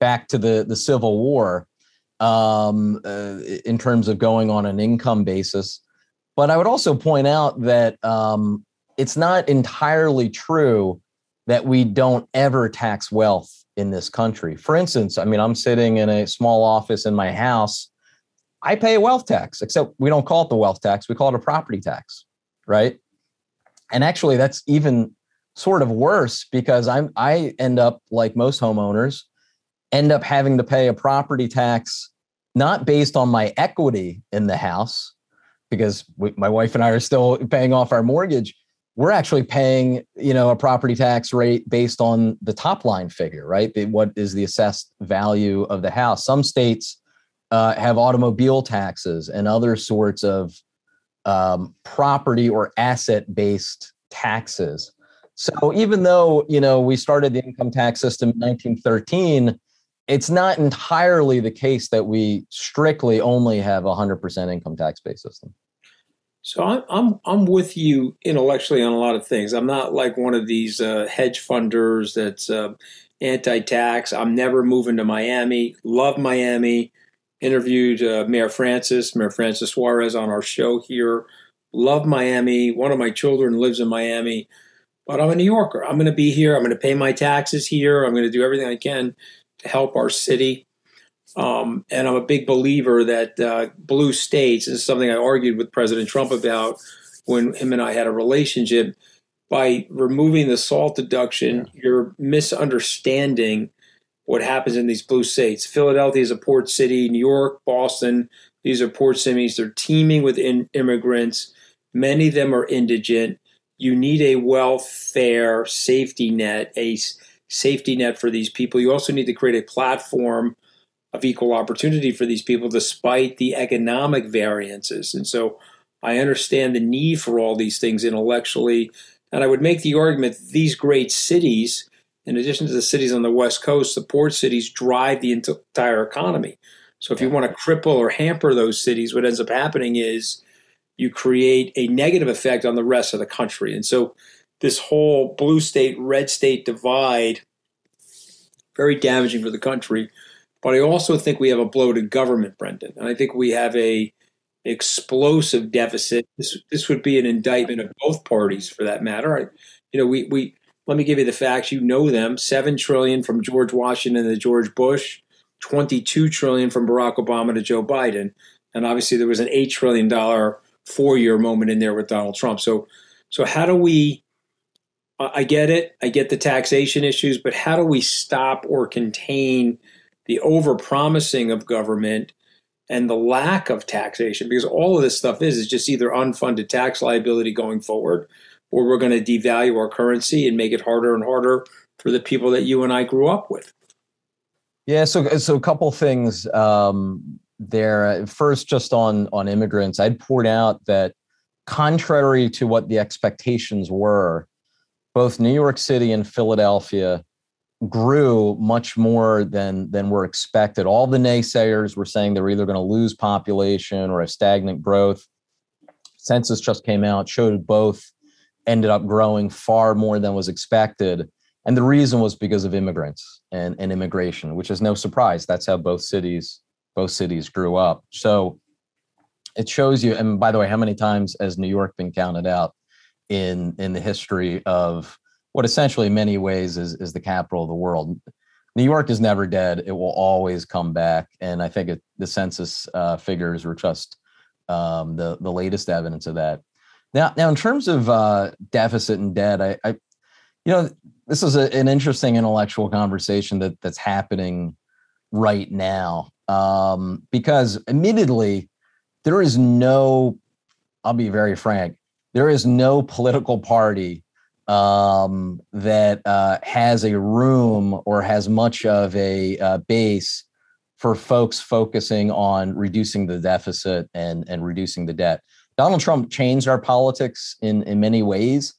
back 0.00 0.28
to 0.28 0.38
the 0.38 0.64
the 0.66 0.76
Civil 0.76 1.18
War, 1.18 1.66
um, 2.20 3.00
uh, 3.04 3.38
in 3.64 3.78
terms 3.78 4.08
of 4.08 4.18
going 4.18 4.50
on 4.50 4.66
an 4.66 4.78
income 4.78 5.24
basis. 5.24 5.80
But 6.36 6.50
I 6.50 6.56
would 6.56 6.66
also 6.66 6.94
point 6.94 7.26
out 7.26 7.60
that 7.62 8.02
um, 8.04 8.64
it's 8.96 9.16
not 9.16 9.48
entirely 9.48 10.28
true 10.30 11.00
that 11.46 11.64
we 11.64 11.84
don't 11.84 12.28
ever 12.34 12.68
tax 12.68 13.10
wealth 13.10 13.64
in 13.76 13.90
this 13.90 14.08
country. 14.08 14.56
For 14.56 14.76
instance, 14.76 15.18
I 15.18 15.24
mean, 15.24 15.40
I'm 15.40 15.54
sitting 15.54 15.96
in 15.96 16.08
a 16.08 16.26
small 16.26 16.62
office 16.62 17.06
in 17.06 17.14
my 17.14 17.32
house. 17.32 17.90
I 18.62 18.76
pay 18.76 18.94
a 18.94 19.00
wealth 19.00 19.26
tax, 19.26 19.62
except 19.62 19.94
we 19.98 20.10
don't 20.10 20.26
call 20.26 20.42
it 20.42 20.50
the 20.50 20.56
wealth 20.56 20.80
tax, 20.80 21.08
we 21.08 21.14
call 21.14 21.28
it 21.28 21.34
a 21.34 21.38
property 21.38 21.80
tax, 21.80 22.26
right? 22.66 22.98
and 23.92 24.04
actually, 24.04 24.36
that's 24.36 24.62
even 24.66 25.14
sort 25.56 25.82
of 25.82 25.90
worse 25.90 26.46
because 26.50 26.88
I'm 26.88 27.10
I 27.16 27.54
end 27.58 27.78
up 27.78 28.02
like 28.10 28.36
most 28.36 28.60
homeowners 28.60 29.24
end 29.92 30.12
up 30.12 30.22
having 30.22 30.56
to 30.58 30.64
pay 30.64 30.88
a 30.88 30.94
property 30.94 31.48
tax 31.48 32.10
not 32.54 32.84
based 32.84 33.16
on 33.16 33.28
my 33.28 33.52
equity 33.56 34.22
in 34.32 34.46
the 34.46 34.56
house 34.56 35.14
because 35.70 36.04
we, 36.16 36.32
my 36.36 36.48
wife 36.48 36.74
and 36.74 36.82
I 36.82 36.90
are 36.90 37.00
still 37.00 37.38
paying 37.48 37.72
off 37.72 37.92
our 37.92 38.02
mortgage. 38.02 38.54
We're 38.96 39.12
actually 39.12 39.44
paying 39.44 40.02
you 40.16 40.34
know 40.34 40.50
a 40.50 40.56
property 40.56 40.94
tax 40.94 41.32
rate 41.32 41.68
based 41.68 42.00
on 42.00 42.36
the 42.42 42.52
top 42.52 42.84
line 42.84 43.08
figure 43.08 43.46
right? 43.46 43.72
What 43.88 44.10
is 44.16 44.34
the 44.34 44.44
assessed 44.44 44.92
value 45.00 45.62
of 45.64 45.82
the 45.82 45.90
house. 45.90 46.24
Some 46.24 46.42
states 46.42 47.00
uh, 47.50 47.74
have 47.74 47.98
automobile 47.98 48.62
taxes 48.62 49.28
and 49.28 49.48
other 49.48 49.76
sorts 49.76 50.22
of 50.22 50.52
um, 51.24 51.74
property 51.84 52.48
or 52.48 52.72
asset 52.76 53.34
based 53.34 53.92
taxes. 54.10 54.92
So 55.34 55.72
even 55.72 56.02
though 56.02 56.44
you 56.48 56.60
know 56.60 56.80
we 56.80 56.96
started 56.96 57.32
the 57.32 57.42
income 57.42 57.70
tax 57.70 58.00
system 58.00 58.30
in 58.30 58.40
1913 58.40 59.58
it's 60.10 60.28
not 60.28 60.58
entirely 60.58 61.40
the 61.40 61.50
case 61.50 61.88
that 61.88 62.06
we 62.06 62.44
strictly 62.50 63.20
only 63.20 63.60
have 63.60 63.84
a 63.84 63.88
100% 63.88 64.52
income 64.52 64.76
tax 64.76 65.00
based 65.00 65.22
system 65.22 65.54
so 66.42 66.64
I'm 66.64 66.82
I'm 66.88 67.20
I'm 67.24 67.44
with 67.44 67.76
you 67.76 68.16
intellectually 68.24 68.82
on 68.82 68.92
a 68.92 68.98
lot 68.98 69.14
of 69.14 69.26
things. 69.26 69.52
I'm 69.52 69.66
not 69.66 69.92
like 69.92 70.16
one 70.16 70.34
of 70.34 70.46
these 70.46 70.80
uh, 70.80 71.06
hedge 71.10 71.46
funders 71.46 72.14
that's 72.14 72.48
uh, 72.48 72.72
anti-tax. 73.20 74.12
I'm 74.12 74.34
never 74.34 74.62
moving 74.62 74.96
to 74.96 75.04
Miami. 75.04 75.76
Love 75.84 76.18
Miami. 76.18 76.92
Interviewed 77.40 78.02
uh, 78.02 78.26
Mayor 78.28 78.50
Francis, 78.50 79.16
Mayor 79.16 79.30
Francis 79.30 79.70
Suarez 79.70 80.14
on 80.14 80.28
our 80.28 80.42
show 80.42 80.80
here. 80.80 81.24
Love 81.72 82.04
Miami. 82.04 82.70
One 82.70 82.92
of 82.92 82.98
my 82.98 83.10
children 83.10 83.58
lives 83.58 83.80
in 83.80 83.88
Miami, 83.88 84.48
but 85.06 85.20
I'm 85.20 85.30
a 85.30 85.34
New 85.34 85.44
Yorker. 85.44 85.84
I'm 85.84 85.96
going 85.96 86.06
to 86.06 86.12
be 86.12 86.32
here. 86.32 86.54
I'm 86.54 86.62
going 86.62 86.70
to 86.70 86.76
pay 86.76 86.94
my 86.94 87.12
taxes 87.12 87.66
here. 87.66 88.04
I'm 88.04 88.12
going 88.12 88.24
to 88.24 88.30
do 88.30 88.42
everything 88.42 88.68
I 88.68 88.76
can 88.76 89.14
help 89.64 89.96
our 89.96 90.10
city. 90.10 90.66
Um, 91.36 91.84
and 91.90 92.08
I'm 92.08 92.16
a 92.16 92.20
big 92.20 92.46
believer 92.46 93.04
that 93.04 93.38
uh, 93.38 93.68
blue 93.78 94.12
states, 94.12 94.66
this 94.66 94.76
is 94.76 94.84
something 94.84 95.10
I 95.10 95.16
argued 95.16 95.58
with 95.58 95.72
President 95.72 96.08
Trump 96.08 96.32
about 96.32 96.80
when 97.26 97.54
him 97.54 97.72
and 97.72 97.80
I 97.80 97.92
had 97.92 98.06
a 98.06 98.12
relationship. 98.12 98.96
By 99.48 99.86
removing 99.90 100.48
the 100.48 100.56
SALT 100.56 100.94
deduction, 100.94 101.68
yeah. 101.74 101.80
you're 101.82 102.14
misunderstanding 102.18 103.70
what 104.24 104.42
happens 104.42 104.76
in 104.76 104.86
these 104.86 105.02
blue 105.02 105.24
states. 105.24 105.66
Philadelphia 105.66 106.22
is 106.22 106.30
a 106.30 106.36
port 106.36 106.68
city, 106.68 107.08
New 107.08 107.18
York, 107.18 107.60
Boston, 107.66 108.28
these 108.62 108.82
are 108.82 108.88
port 108.88 109.18
cities. 109.18 109.56
They're 109.56 109.70
teeming 109.70 110.22
with 110.22 110.38
in- 110.38 110.68
immigrants. 110.74 111.52
Many 111.94 112.28
of 112.28 112.34
them 112.34 112.54
are 112.54 112.66
indigent. 112.66 113.38
You 113.78 113.96
need 113.96 114.20
a 114.20 114.36
welfare 114.36 115.64
safety 115.64 116.30
net, 116.30 116.72
a 116.76 116.96
safety 117.50 117.96
net 117.96 118.18
for 118.18 118.30
these 118.30 118.48
people. 118.48 118.80
You 118.80 118.92
also 118.92 119.12
need 119.12 119.26
to 119.26 119.34
create 119.34 119.62
a 119.62 119.70
platform 119.70 120.56
of 121.12 121.24
equal 121.24 121.52
opportunity 121.52 122.12
for 122.12 122.24
these 122.24 122.42
people 122.42 122.68
despite 122.68 123.36
the 123.36 123.54
economic 123.54 124.26
variances. 124.26 125.12
And 125.12 125.26
so 125.26 125.58
I 126.02 126.18
understand 126.18 126.74
the 126.74 126.80
need 126.80 127.20
for 127.20 127.38
all 127.38 127.56
these 127.56 127.78
things 127.78 128.04
intellectually. 128.04 128.90
And 129.32 129.42
I 129.42 129.48
would 129.48 129.60
make 129.60 129.82
the 129.82 129.94
argument 129.94 130.36
these 130.52 130.74
great 130.74 131.10
cities, 131.10 131.90
in 132.24 132.36
addition 132.36 132.68
to 132.68 132.72
the 132.72 132.80
cities 132.80 133.12
on 133.12 133.22
the 133.22 133.30
West 133.30 133.62
Coast, 133.62 133.96
the 133.96 134.02
port 134.02 134.32
cities 134.32 134.70
drive 134.70 135.20
the 135.20 135.32
entire 135.32 136.02
economy. 136.02 136.58
So 137.00 137.12
if 137.12 137.20
you 137.20 137.30
want 137.30 137.50
to 137.50 137.56
cripple 137.56 137.96
or 137.96 138.10
hamper 138.10 138.54
those 138.54 138.80
cities, 138.80 139.14
what 139.14 139.24
ends 139.24 139.40
up 139.40 139.48
happening 139.48 139.96
is 139.96 140.42
you 140.96 141.10
create 141.10 141.72
a 141.76 141.88
negative 141.88 142.28
effect 142.28 142.64
on 142.64 142.76
the 142.76 142.84
rest 142.84 143.14
of 143.14 143.20
the 143.20 143.26
country. 143.26 143.74
And 143.74 143.84
so 143.84 144.14
this 144.60 144.78
whole 144.78 145.34
blue 145.36 145.60
state, 145.60 145.96
red 145.98 146.30
state 146.30 146.64
divide, 146.64 147.40
very 148.76 148.94
damaging 148.94 149.42
for 149.42 149.50
the 149.50 149.58
country. 149.58 150.10
But 150.62 150.74
I 150.74 150.80
also 150.80 151.16
think 151.16 151.40
we 151.40 151.48
have 151.48 151.58
a 151.58 151.64
bloated 151.64 152.10
government, 152.10 152.58
Brendan. 152.58 152.92
And 152.96 153.08
I 153.08 153.14
think 153.14 153.34
we 153.34 153.50
have 153.50 153.74
a 153.76 154.12
explosive 154.64 155.70
deficit. 155.70 156.28
This 156.36 156.58
this 156.70 156.88
would 156.88 157.02
be 157.02 157.18
an 157.18 157.24
indictment 157.24 157.80
of 157.80 157.92
both 157.98 158.24
parties 158.24 158.68
for 158.68 158.84
that 158.84 159.02
matter. 159.02 159.36
I, 159.36 159.40
you 159.92 159.98
know, 159.98 160.06
we 160.06 160.24
we 160.24 160.54
let 160.86 160.98
me 160.98 161.04
give 161.04 161.18
you 161.18 161.24
the 161.24 161.32
facts. 161.32 161.72
You 161.72 161.80
know 161.80 162.10
them. 162.10 162.36
Seven 162.36 162.76
trillion 162.76 163.22
from 163.22 163.42
George 163.42 163.72
Washington 163.72 164.24
to 164.24 164.36
George 164.36 164.74
Bush, 164.74 165.22
twenty-two 165.60 166.28
trillion 166.28 166.68
from 166.68 166.86
Barack 166.86 167.16
Obama 167.16 167.54
to 167.54 167.62
Joe 167.62 167.82
Biden. 167.82 168.34
And 168.74 168.86
obviously 168.86 169.16
there 169.16 169.26
was 169.26 169.40
an 169.40 169.48
eight 169.50 169.70
trillion 169.70 170.08
dollar 170.08 170.58
four-year 170.86 171.38
moment 171.38 171.70
in 171.70 171.78
there 171.78 171.94
with 171.94 172.08
Donald 172.08 172.34
Trump. 172.34 172.60
So 172.60 172.86
so 173.30 173.46
how 173.46 173.64
do 173.64 173.74
we 173.74 174.22
I 175.20 175.44
get 175.44 175.68
it. 175.68 175.96
I 176.02 176.08
get 176.08 176.30
the 176.30 176.36
taxation 176.36 177.04
issues, 177.04 177.36
but 177.36 177.52
how 177.52 177.76
do 177.76 177.84
we 177.84 178.00
stop 178.00 178.64
or 178.68 178.86
contain 178.86 179.78
the 180.26 180.40
overpromising 180.42 181.52
of 181.52 181.66
government 181.66 182.32
and 182.88 183.08
the 183.08 183.16
lack 183.16 183.70
of 183.70 183.86
taxation 183.86 184.48
because 184.48 184.64
all 184.64 184.96
of 184.96 185.02
this 185.02 185.16
stuff 185.16 185.42
is 185.42 185.56
is 185.56 185.68
just 185.68 185.88
either 185.88 186.08
unfunded 186.08 186.68
tax 186.68 187.02
liability 187.02 187.52
going 187.52 187.80
forward 187.80 188.28
or 188.70 188.86
we're 188.86 188.98
going 188.98 189.12
to 189.12 189.38
devalue 189.38 189.76
our 189.76 189.88
currency 189.88 190.46
and 190.46 190.56
make 190.56 190.72
it 190.72 190.80
harder 190.80 191.14
and 191.14 191.24
harder 191.24 191.64
for 191.98 192.10
the 192.10 192.20
people 192.20 192.50
that 192.50 192.62
you 192.62 192.82
and 192.82 192.92
I 192.92 193.04
grew 193.04 193.28
up 193.28 193.50
with. 193.50 193.72
Yeah, 194.86 195.04
so 195.04 195.26
so 195.38 195.54
a 195.54 195.60
couple 195.60 195.90
things 195.92 196.46
um, 196.48 197.22
there. 197.58 198.26
First, 198.26 198.68
just 198.68 198.92
on 198.92 199.28
on 199.32 199.46
immigrants, 199.46 200.00
I'd 200.00 200.18
point 200.18 200.48
out 200.48 200.84
that 200.86 201.14
contrary 201.66 202.50
to 202.50 202.66
what 202.66 202.88
the 202.88 202.98
expectations 202.98 203.90
were, 203.90 204.48
both 205.14 205.40
New 205.40 205.52
York 205.52 205.78
City 205.78 206.12
and 206.12 206.26
Philadelphia 206.26 207.24
grew 207.88 208.56
much 208.60 208.96
more 208.96 209.44
than 209.44 209.90
than 209.90 210.10
were 210.10 210.24
expected. 210.24 210.86
All 210.86 211.06
the 211.06 211.18
naysayers 211.18 211.96
were 211.96 212.04
saying 212.04 212.34
they 212.34 212.40
were 212.40 212.50
either 212.50 212.66
going 212.66 212.76
to 212.76 212.80
lose 212.80 213.14
population 213.14 214.10
or 214.10 214.20
a 214.20 214.28
stagnant 214.28 214.82
growth. 214.82 215.26
Census 216.16 216.60
just 216.60 216.84
came 216.84 217.04
out, 217.04 217.28
showed 217.28 217.66
both 217.66 218.04
ended 218.66 218.90
up 218.90 219.06
growing 219.06 219.48
far 219.48 219.94
more 219.94 220.18
than 220.18 220.34
was 220.34 220.48
expected. 220.48 221.28
And 221.64 221.76
the 221.76 221.82
reason 221.82 222.20
was 222.20 222.36
because 222.36 222.64
of 222.64 222.74
immigrants 222.74 223.40
and, 223.52 223.74
and 223.78 223.92
immigration, 223.92 224.54
which 224.54 224.70
is 224.70 224.82
no 224.82 224.94
surprise. 224.94 225.46
That's 225.46 225.66
how 225.66 225.76
both 225.78 226.02
cities 226.02 226.60
both 226.94 227.10
cities 227.10 227.48
grew 227.48 227.76
up. 227.76 228.04
So 228.10 228.58
it 229.56 229.68
shows 229.68 230.04
you, 230.04 230.14
and 230.14 230.38
by 230.38 230.52
the 230.52 230.58
way, 230.58 230.68
how 230.68 230.76
many 230.76 230.94
times 230.94 231.36
has 231.40 231.58
New 231.58 231.68
York 231.68 231.96
been 231.96 232.12
counted 232.12 232.46
out 232.46 232.74
in 233.30 233.74
in 233.78 233.94
the 233.94 234.00
history 234.00 234.62
of 234.66 235.18
what 235.52 235.64
essentially 235.64 236.08
in 236.08 236.14
many 236.14 236.36
ways 236.36 236.76
is, 236.76 236.94
is 236.94 237.12
the 237.12 237.20
capital 237.20 237.62
of 237.62 237.68
the 237.68 237.74
world. 237.74 238.20
New 238.76 238.84
York 238.84 239.10
is 239.10 239.20
never 239.20 239.46
dead. 239.46 239.82
It 239.86 239.92
will 239.92 240.12
always 240.12 240.64
come 240.64 240.92
back. 240.92 241.28
And 241.40 241.60
I 241.60 241.68
think 241.68 241.88
it, 241.88 242.02
the 242.18 242.26
census 242.26 242.88
uh, 242.94 243.16
figures 243.16 243.64
were 243.64 243.74
just 243.74 244.16
um, 244.68 245.16
the, 245.16 245.38
the 245.40 245.50
latest 245.50 245.88
evidence 245.88 246.28
of 246.28 246.36
that. 246.36 246.60
Now, 247.12 247.34
now 247.36 247.48
in 247.48 247.56
terms 247.56 247.88
of 247.88 248.08
uh, 248.08 248.52
deficit 248.70 249.18
and 249.18 249.34
debt, 249.34 249.60
I, 249.60 249.76
I, 249.82 249.90
you 250.64 250.72
know, 250.72 250.90
this 251.26 251.42
is 251.42 251.56
a, 251.56 251.74
an 251.74 251.88
interesting 251.88 252.36
intellectual 252.36 252.88
conversation 252.88 253.58
that 253.58 253.80
that's 253.80 253.98
happening 253.98 254.76
right 255.32 255.70
now 255.70 256.30
um, 256.46 257.26
because 257.32 257.82
admittedly, 257.88 258.68
there 259.24 259.42
is 259.42 259.58
no, 259.58 260.38
I'll 261.02 261.12
be 261.12 261.28
very 261.28 261.56
frank, 261.56 261.96
there 262.34 262.48
is 262.48 262.64
no 262.66 263.02
political 263.02 263.58
party 263.58 264.24
um, 264.68 265.60
that 265.72 266.22
uh, 266.24 266.58
has 266.62 267.04
a 267.04 267.18
room 267.18 268.00
or 268.06 268.22
has 268.22 268.48
much 268.48 268.86
of 268.86 269.14
a 269.16 269.58
uh, 269.58 269.78
base 269.78 270.44
for 270.96 271.14
folks 271.14 271.60
focusing 271.60 272.30
on 272.30 272.76
reducing 272.76 273.26
the 273.26 273.38
deficit 273.38 274.08
and, 274.14 274.44
and 274.48 274.64
reducing 274.64 275.06
the 275.06 275.14
debt. 275.14 275.40
Donald 275.76 276.00
Trump 276.00 276.30
changed 276.30 276.68
our 276.68 276.80
politics 276.80 277.56
in, 277.62 277.82
in 277.84 277.98
many 277.98 278.22
ways. 278.22 278.74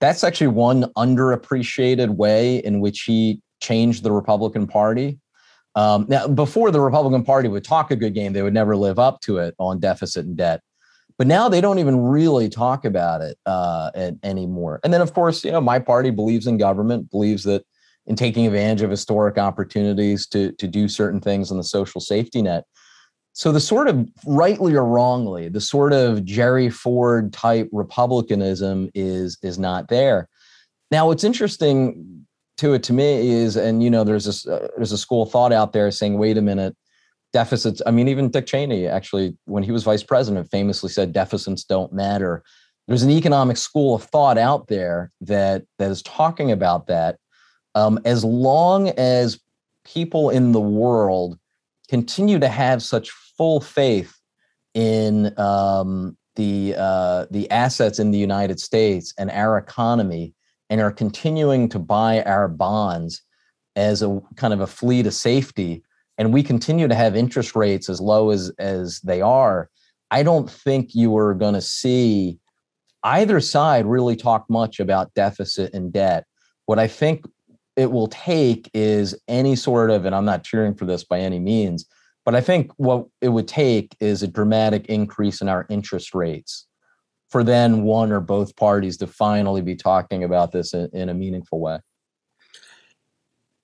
That's 0.00 0.24
actually 0.24 0.46
one 0.48 0.84
underappreciated 0.96 2.10
way 2.10 2.58
in 2.58 2.80
which 2.80 3.02
he 3.02 3.40
changed 3.60 4.02
the 4.02 4.12
Republican 4.12 4.66
Party. 4.66 5.18
Um, 5.74 6.06
now, 6.08 6.28
before 6.28 6.70
the 6.70 6.80
Republican 6.80 7.24
Party 7.24 7.48
would 7.48 7.64
talk 7.64 7.90
a 7.90 7.96
good 7.96 8.14
game, 8.14 8.32
they 8.32 8.42
would 8.42 8.54
never 8.54 8.76
live 8.76 8.98
up 8.98 9.20
to 9.22 9.38
it 9.38 9.54
on 9.58 9.80
deficit 9.80 10.24
and 10.26 10.36
debt 10.36 10.60
but 11.18 11.26
now 11.26 11.48
they 11.48 11.60
don't 11.60 11.78
even 11.78 12.00
really 12.00 12.48
talk 12.48 12.84
about 12.84 13.20
it 13.20 13.38
uh, 13.46 13.90
anymore. 14.22 14.80
And 14.82 14.92
then, 14.92 15.00
of 15.00 15.14
course, 15.14 15.44
you 15.44 15.52
know, 15.52 15.60
my 15.60 15.78
party 15.78 16.10
believes 16.10 16.46
in 16.46 16.56
government, 16.56 17.10
believes 17.10 17.44
that 17.44 17.64
in 18.06 18.16
taking 18.16 18.46
advantage 18.46 18.82
of 18.82 18.90
historic 18.90 19.38
opportunities 19.38 20.26
to 20.28 20.52
to 20.52 20.66
do 20.66 20.88
certain 20.88 21.20
things 21.20 21.50
on 21.50 21.56
the 21.56 21.64
social 21.64 22.00
safety 22.00 22.42
net. 22.42 22.64
So 23.32 23.50
the 23.50 23.60
sort 23.60 23.88
of 23.88 24.08
rightly 24.26 24.74
or 24.74 24.84
wrongly, 24.84 25.48
the 25.48 25.60
sort 25.60 25.92
of 25.92 26.24
Jerry 26.24 26.70
Ford 26.70 27.32
type 27.32 27.68
republicanism 27.72 28.90
is 28.94 29.38
is 29.42 29.58
not 29.58 29.88
there. 29.88 30.28
Now, 30.90 31.08
what's 31.08 31.24
interesting 31.24 32.26
to 32.58 32.74
it 32.74 32.82
to 32.84 32.92
me 32.92 33.28
is, 33.28 33.56
and 33.56 33.82
you 33.82 33.90
know, 33.90 34.04
there's 34.04 34.26
this 34.26 34.46
uh, 34.46 34.68
there's 34.76 34.92
a 34.92 34.98
school 34.98 35.22
of 35.22 35.30
thought 35.30 35.52
out 35.52 35.72
there 35.72 35.90
saying, 35.90 36.18
wait 36.18 36.38
a 36.38 36.42
minute, 36.42 36.76
deficits. 37.34 37.82
I 37.84 37.90
mean, 37.90 38.08
even 38.08 38.30
Dick 38.30 38.46
Cheney 38.46 38.86
actually, 38.86 39.36
when 39.44 39.64
he 39.64 39.72
was 39.72 39.84
vice 39.84 40.04
president, 40.04 40.50
famously 40.50 40.88
said 40.88 41.12
deficits 41.12 41.64
don't 41.64 41.92
matter. 41.92 42.42
there's 42.86 43.02
an 43.02 43.10
economic 43.10 43.56
school 43.56 43.94
of 43.94 44.04
thought 44.04 44.38
out 44.38 44.68
there 44.68 45.10
that 45.20 45.64
that 45.78 45.90
is 45.90 46.02
talking 46.02 46.50
about 46.52 46.86
that. 46.86 47.18
Um, 47.74 47.98
as 48.04 48.24
long 48.24 48.90
as 48.90 49.40
people 49.84 50.30
in 50.30 50.52
the 50.52 50.60
world 50.60 51.38
continue 51.88 52.38
to 52.38 52.48
have 52.48 52.82
such 52.82 53.10
full 53.36 53.60
faith 53.60 54.14
in 54.74 55.38
um, 55.38 56.16
the 56.36 56.74
uh, 56.76 57.26
the 57.30 57.50
assets 57.50 57.98
in 57.98 58.10
the 58.10 58.18
United 58.18 58.60
States 58.60 59.14
and 59.18 59.30
our 59.30 59.56
economy, 59.58 60.34
and 60.70 60.80
are 60.80 60.92
continuing 60.92 61.68
to 61.70 61.78
buy 61.78 62.22
our 62.22 62.48
bonds 62.48 63.22
as 63.76 64.02
a 64.02 64.20
kind 64.36 64.52
of 64.52 64.60
a 64.60 64.66
fleet 64.66 65.04
to 65.04 65.10
safety, 65.10 65.83
and 66.18 66.32
we 66.32 66.42
continue 66.42 66.88
to 66.88 66.94
have 66.94 67.16
interest 67.16 67.56
rates 67.56 67.88
as 67.88 68.00
low 68.00 68.30
as 68.30 68.50
as 68.58 69.00
they 69.00 69.20
are, 69.20 69.68
I 70.10 70.22
don't 70.22 70.50
think 70.50 70.94
you 70.94 71.16
are 71.16 71.34
going 71.34 71.54
to 71.54 71.60
see 71.60 72.38
either 73.02 73.40
side 73.40 73.86
really 73.86 74.16
talk 74.16 74.48
much 74.48 74.80
about 74.80 75.12
deficit 75.14 75.74
and 75.74 75.92
debt. 75.92 76.24
What 76.66 76.78
I 76.78 76.86
think 76.86 77.24
it 77.76 77.90
will 77.90 78.06
take 78.08 78.70
is 78.72 79.18
any 79.28 79.56
sort 79.56 79.90
of, 79.90 80.04
and 80.04 80.14
I'm 80.14 80.24
not 80.24 80.44
cheering 80.44 80.74
for 80.74 80.86
this 80.86 81.04
by 81.04 81.18
any 81.18 81.38
means, 81.38 81.86
but 82.24 82.34
I 82.34 82.40
think 82.40 82.70
what 82.76 83.06
it 83.20 83.28
would 83.28 83.48
take 83.48 83.96
is 84.00 84.22
a 84.22 84.28
dramatic 84.28 84.86
increase 84.86 85.40
in 85.42 85.48
our 85.48 85.66
interest 85.68 86.14
rates 86.14 86.66
for 87.28 87.42
then 87.42 87.82
one 87.82 88.12
or 88.12 88.20
both 88.20 88.54
parties 88.56 88.96
to 88.98 89.06
finally 89.06 89.60
be 89.60 89.74
talking 89.74 90.22
about 90.22 90.52
this 90.52 90.72
in, 90.72 90.88
in 90.92 91.08
a 91.08 91.14
meaningful 91.14 91.60
way. 91.60 91.80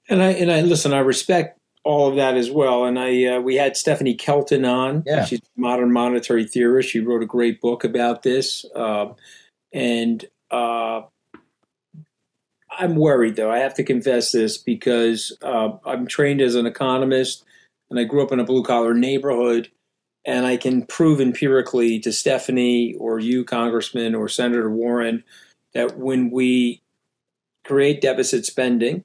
And 0.09 0.21
I 0.21 0.30
and 0.30 0.50
I 0.50 0.62
listen. 0.62 0.92
I 0.92 0.99
respect 0.99 1.60
all 1.85 2.09
of 2.09 2.17
that 2.17 2.37
as 2.37 2.51
well. 2.51 2.85
And 2.85 2.99
I 2.99 3.25
uh, 3.25 3.41
we 3.41 3.57
had 3.57 3.77
Stephanie 3.77 4.15
Kelton 4.15 4.65
on. 4.65 5.03
Yeah. 5.07 5.25
She's 5.25 5.41
a 5.41 5.61
modern 5.61 5.93
monetary 5.93 6.45
theorist. 6.45 6.91
She 6.91 7.01
wrote 7.01 7.23
a 7.23 7.27
great 7.27 7.61
book 7.61 7.85
about 7.85 8.23
this. 8.23 8.65
Uh, 8.75 9.07
and 9.73 10.25
uh, 10.51 11.03
I'm 12.79 12.97
worried 12.97 13.37
though. 13.37 13.51
I 13.51 13.59
have 13.59 13.75
to 13.75 13.85
confess 13.85 14.33
this 14.33 14.59
because 14.59 15.37
uh, 15.43 15.71
I'm 15.87 16.07
trained 16.07 16.41
as 16.41 16.55
an 16.55 16.67
economist 16.67 17.45
and 17.89 17.99
I 17.99 18.05
grew 18.05 18.23
up 18.23 18.33
in 18.33 18.41
a 18.41 18.45
blue 18.45 18.63
collar 18.63 18.95
neighborhood. 18.95 19.71
And 20.27 20.45
I 20.45 20.59
can 20.59 20.85
prove 20.85 21.19
empirically 21.19 21.99
to 22.01 22.13
Stephanie 22.13 22.95
or 23.01 23.19
you, 23.19 23.43
Congressman 23.43 24.15
or 24.15 24.29
Senator 24.29 24.71
Warren, 24.71 25.25
that 25.73 25.97
when 25.97 26.31
we 26.31 26.83
create 27.65 28.03
deficit 28.03 28.45
spending, 28.45 29.03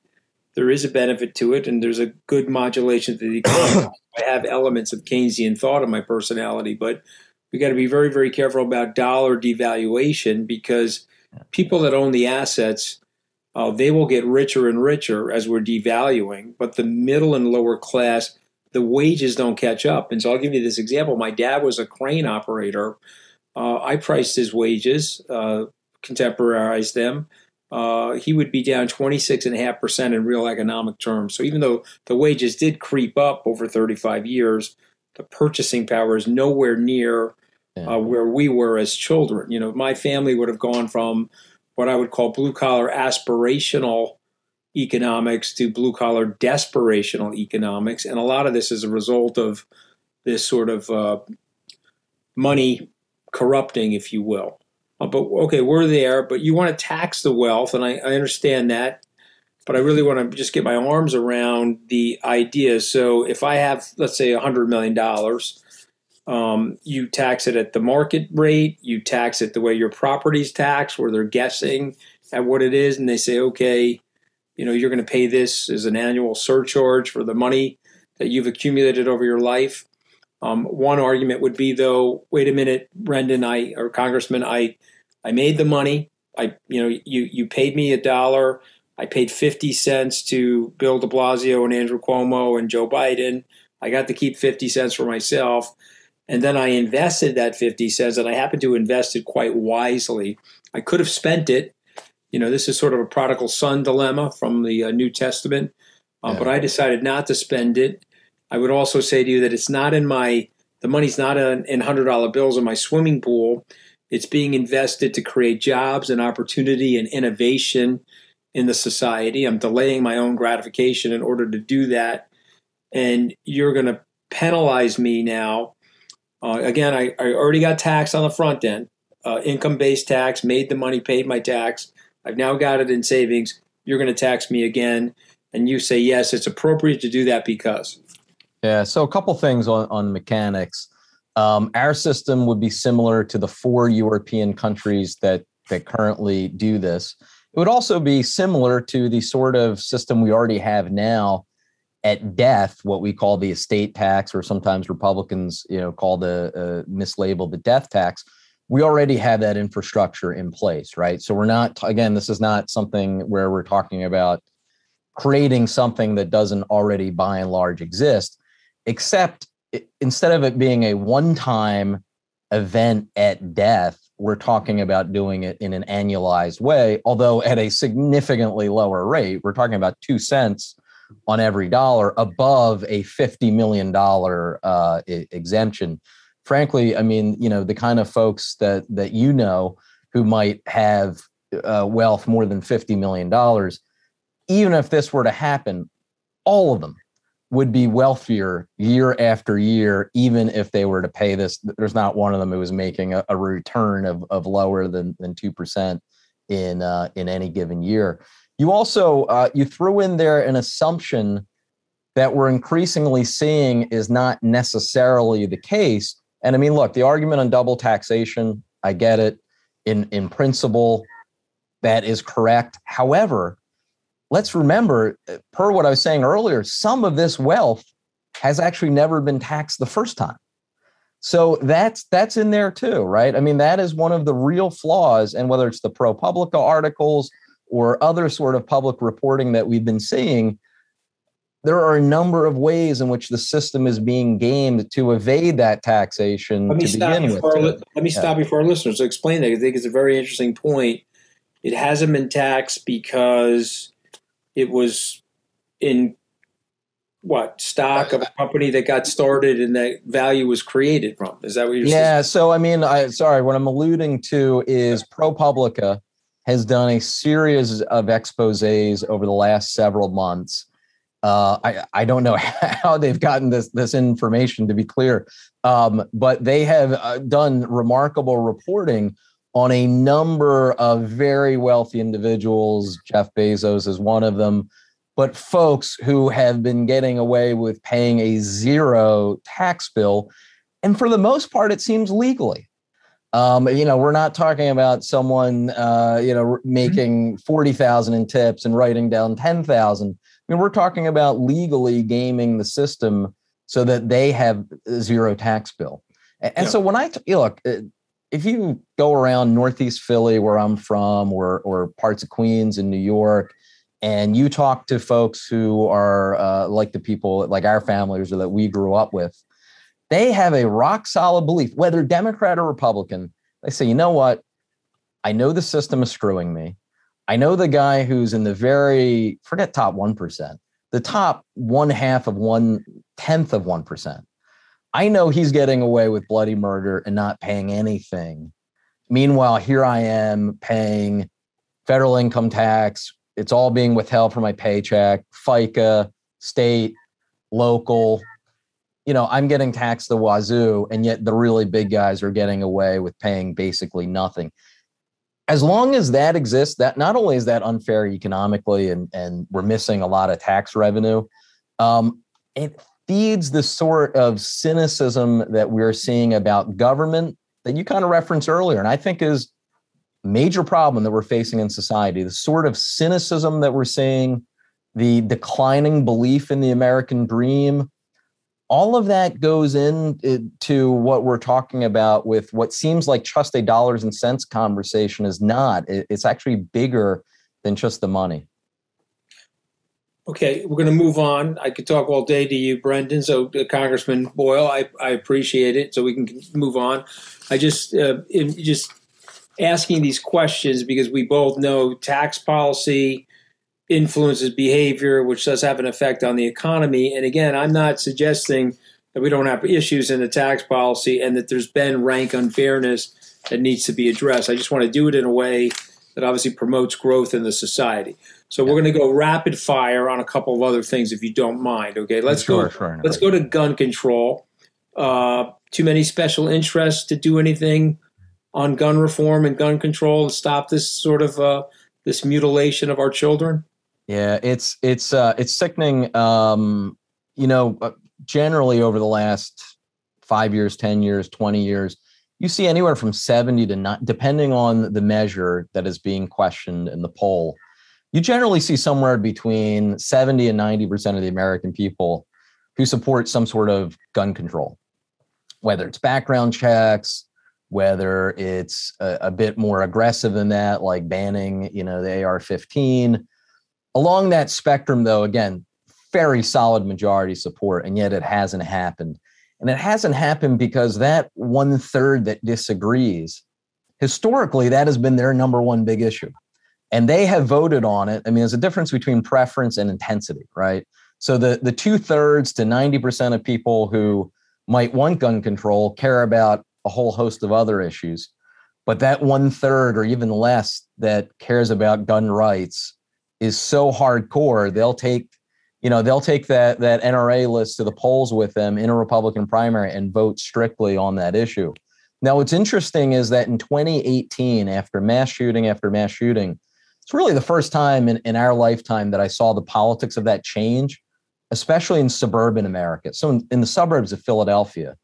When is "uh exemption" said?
183.95-185.99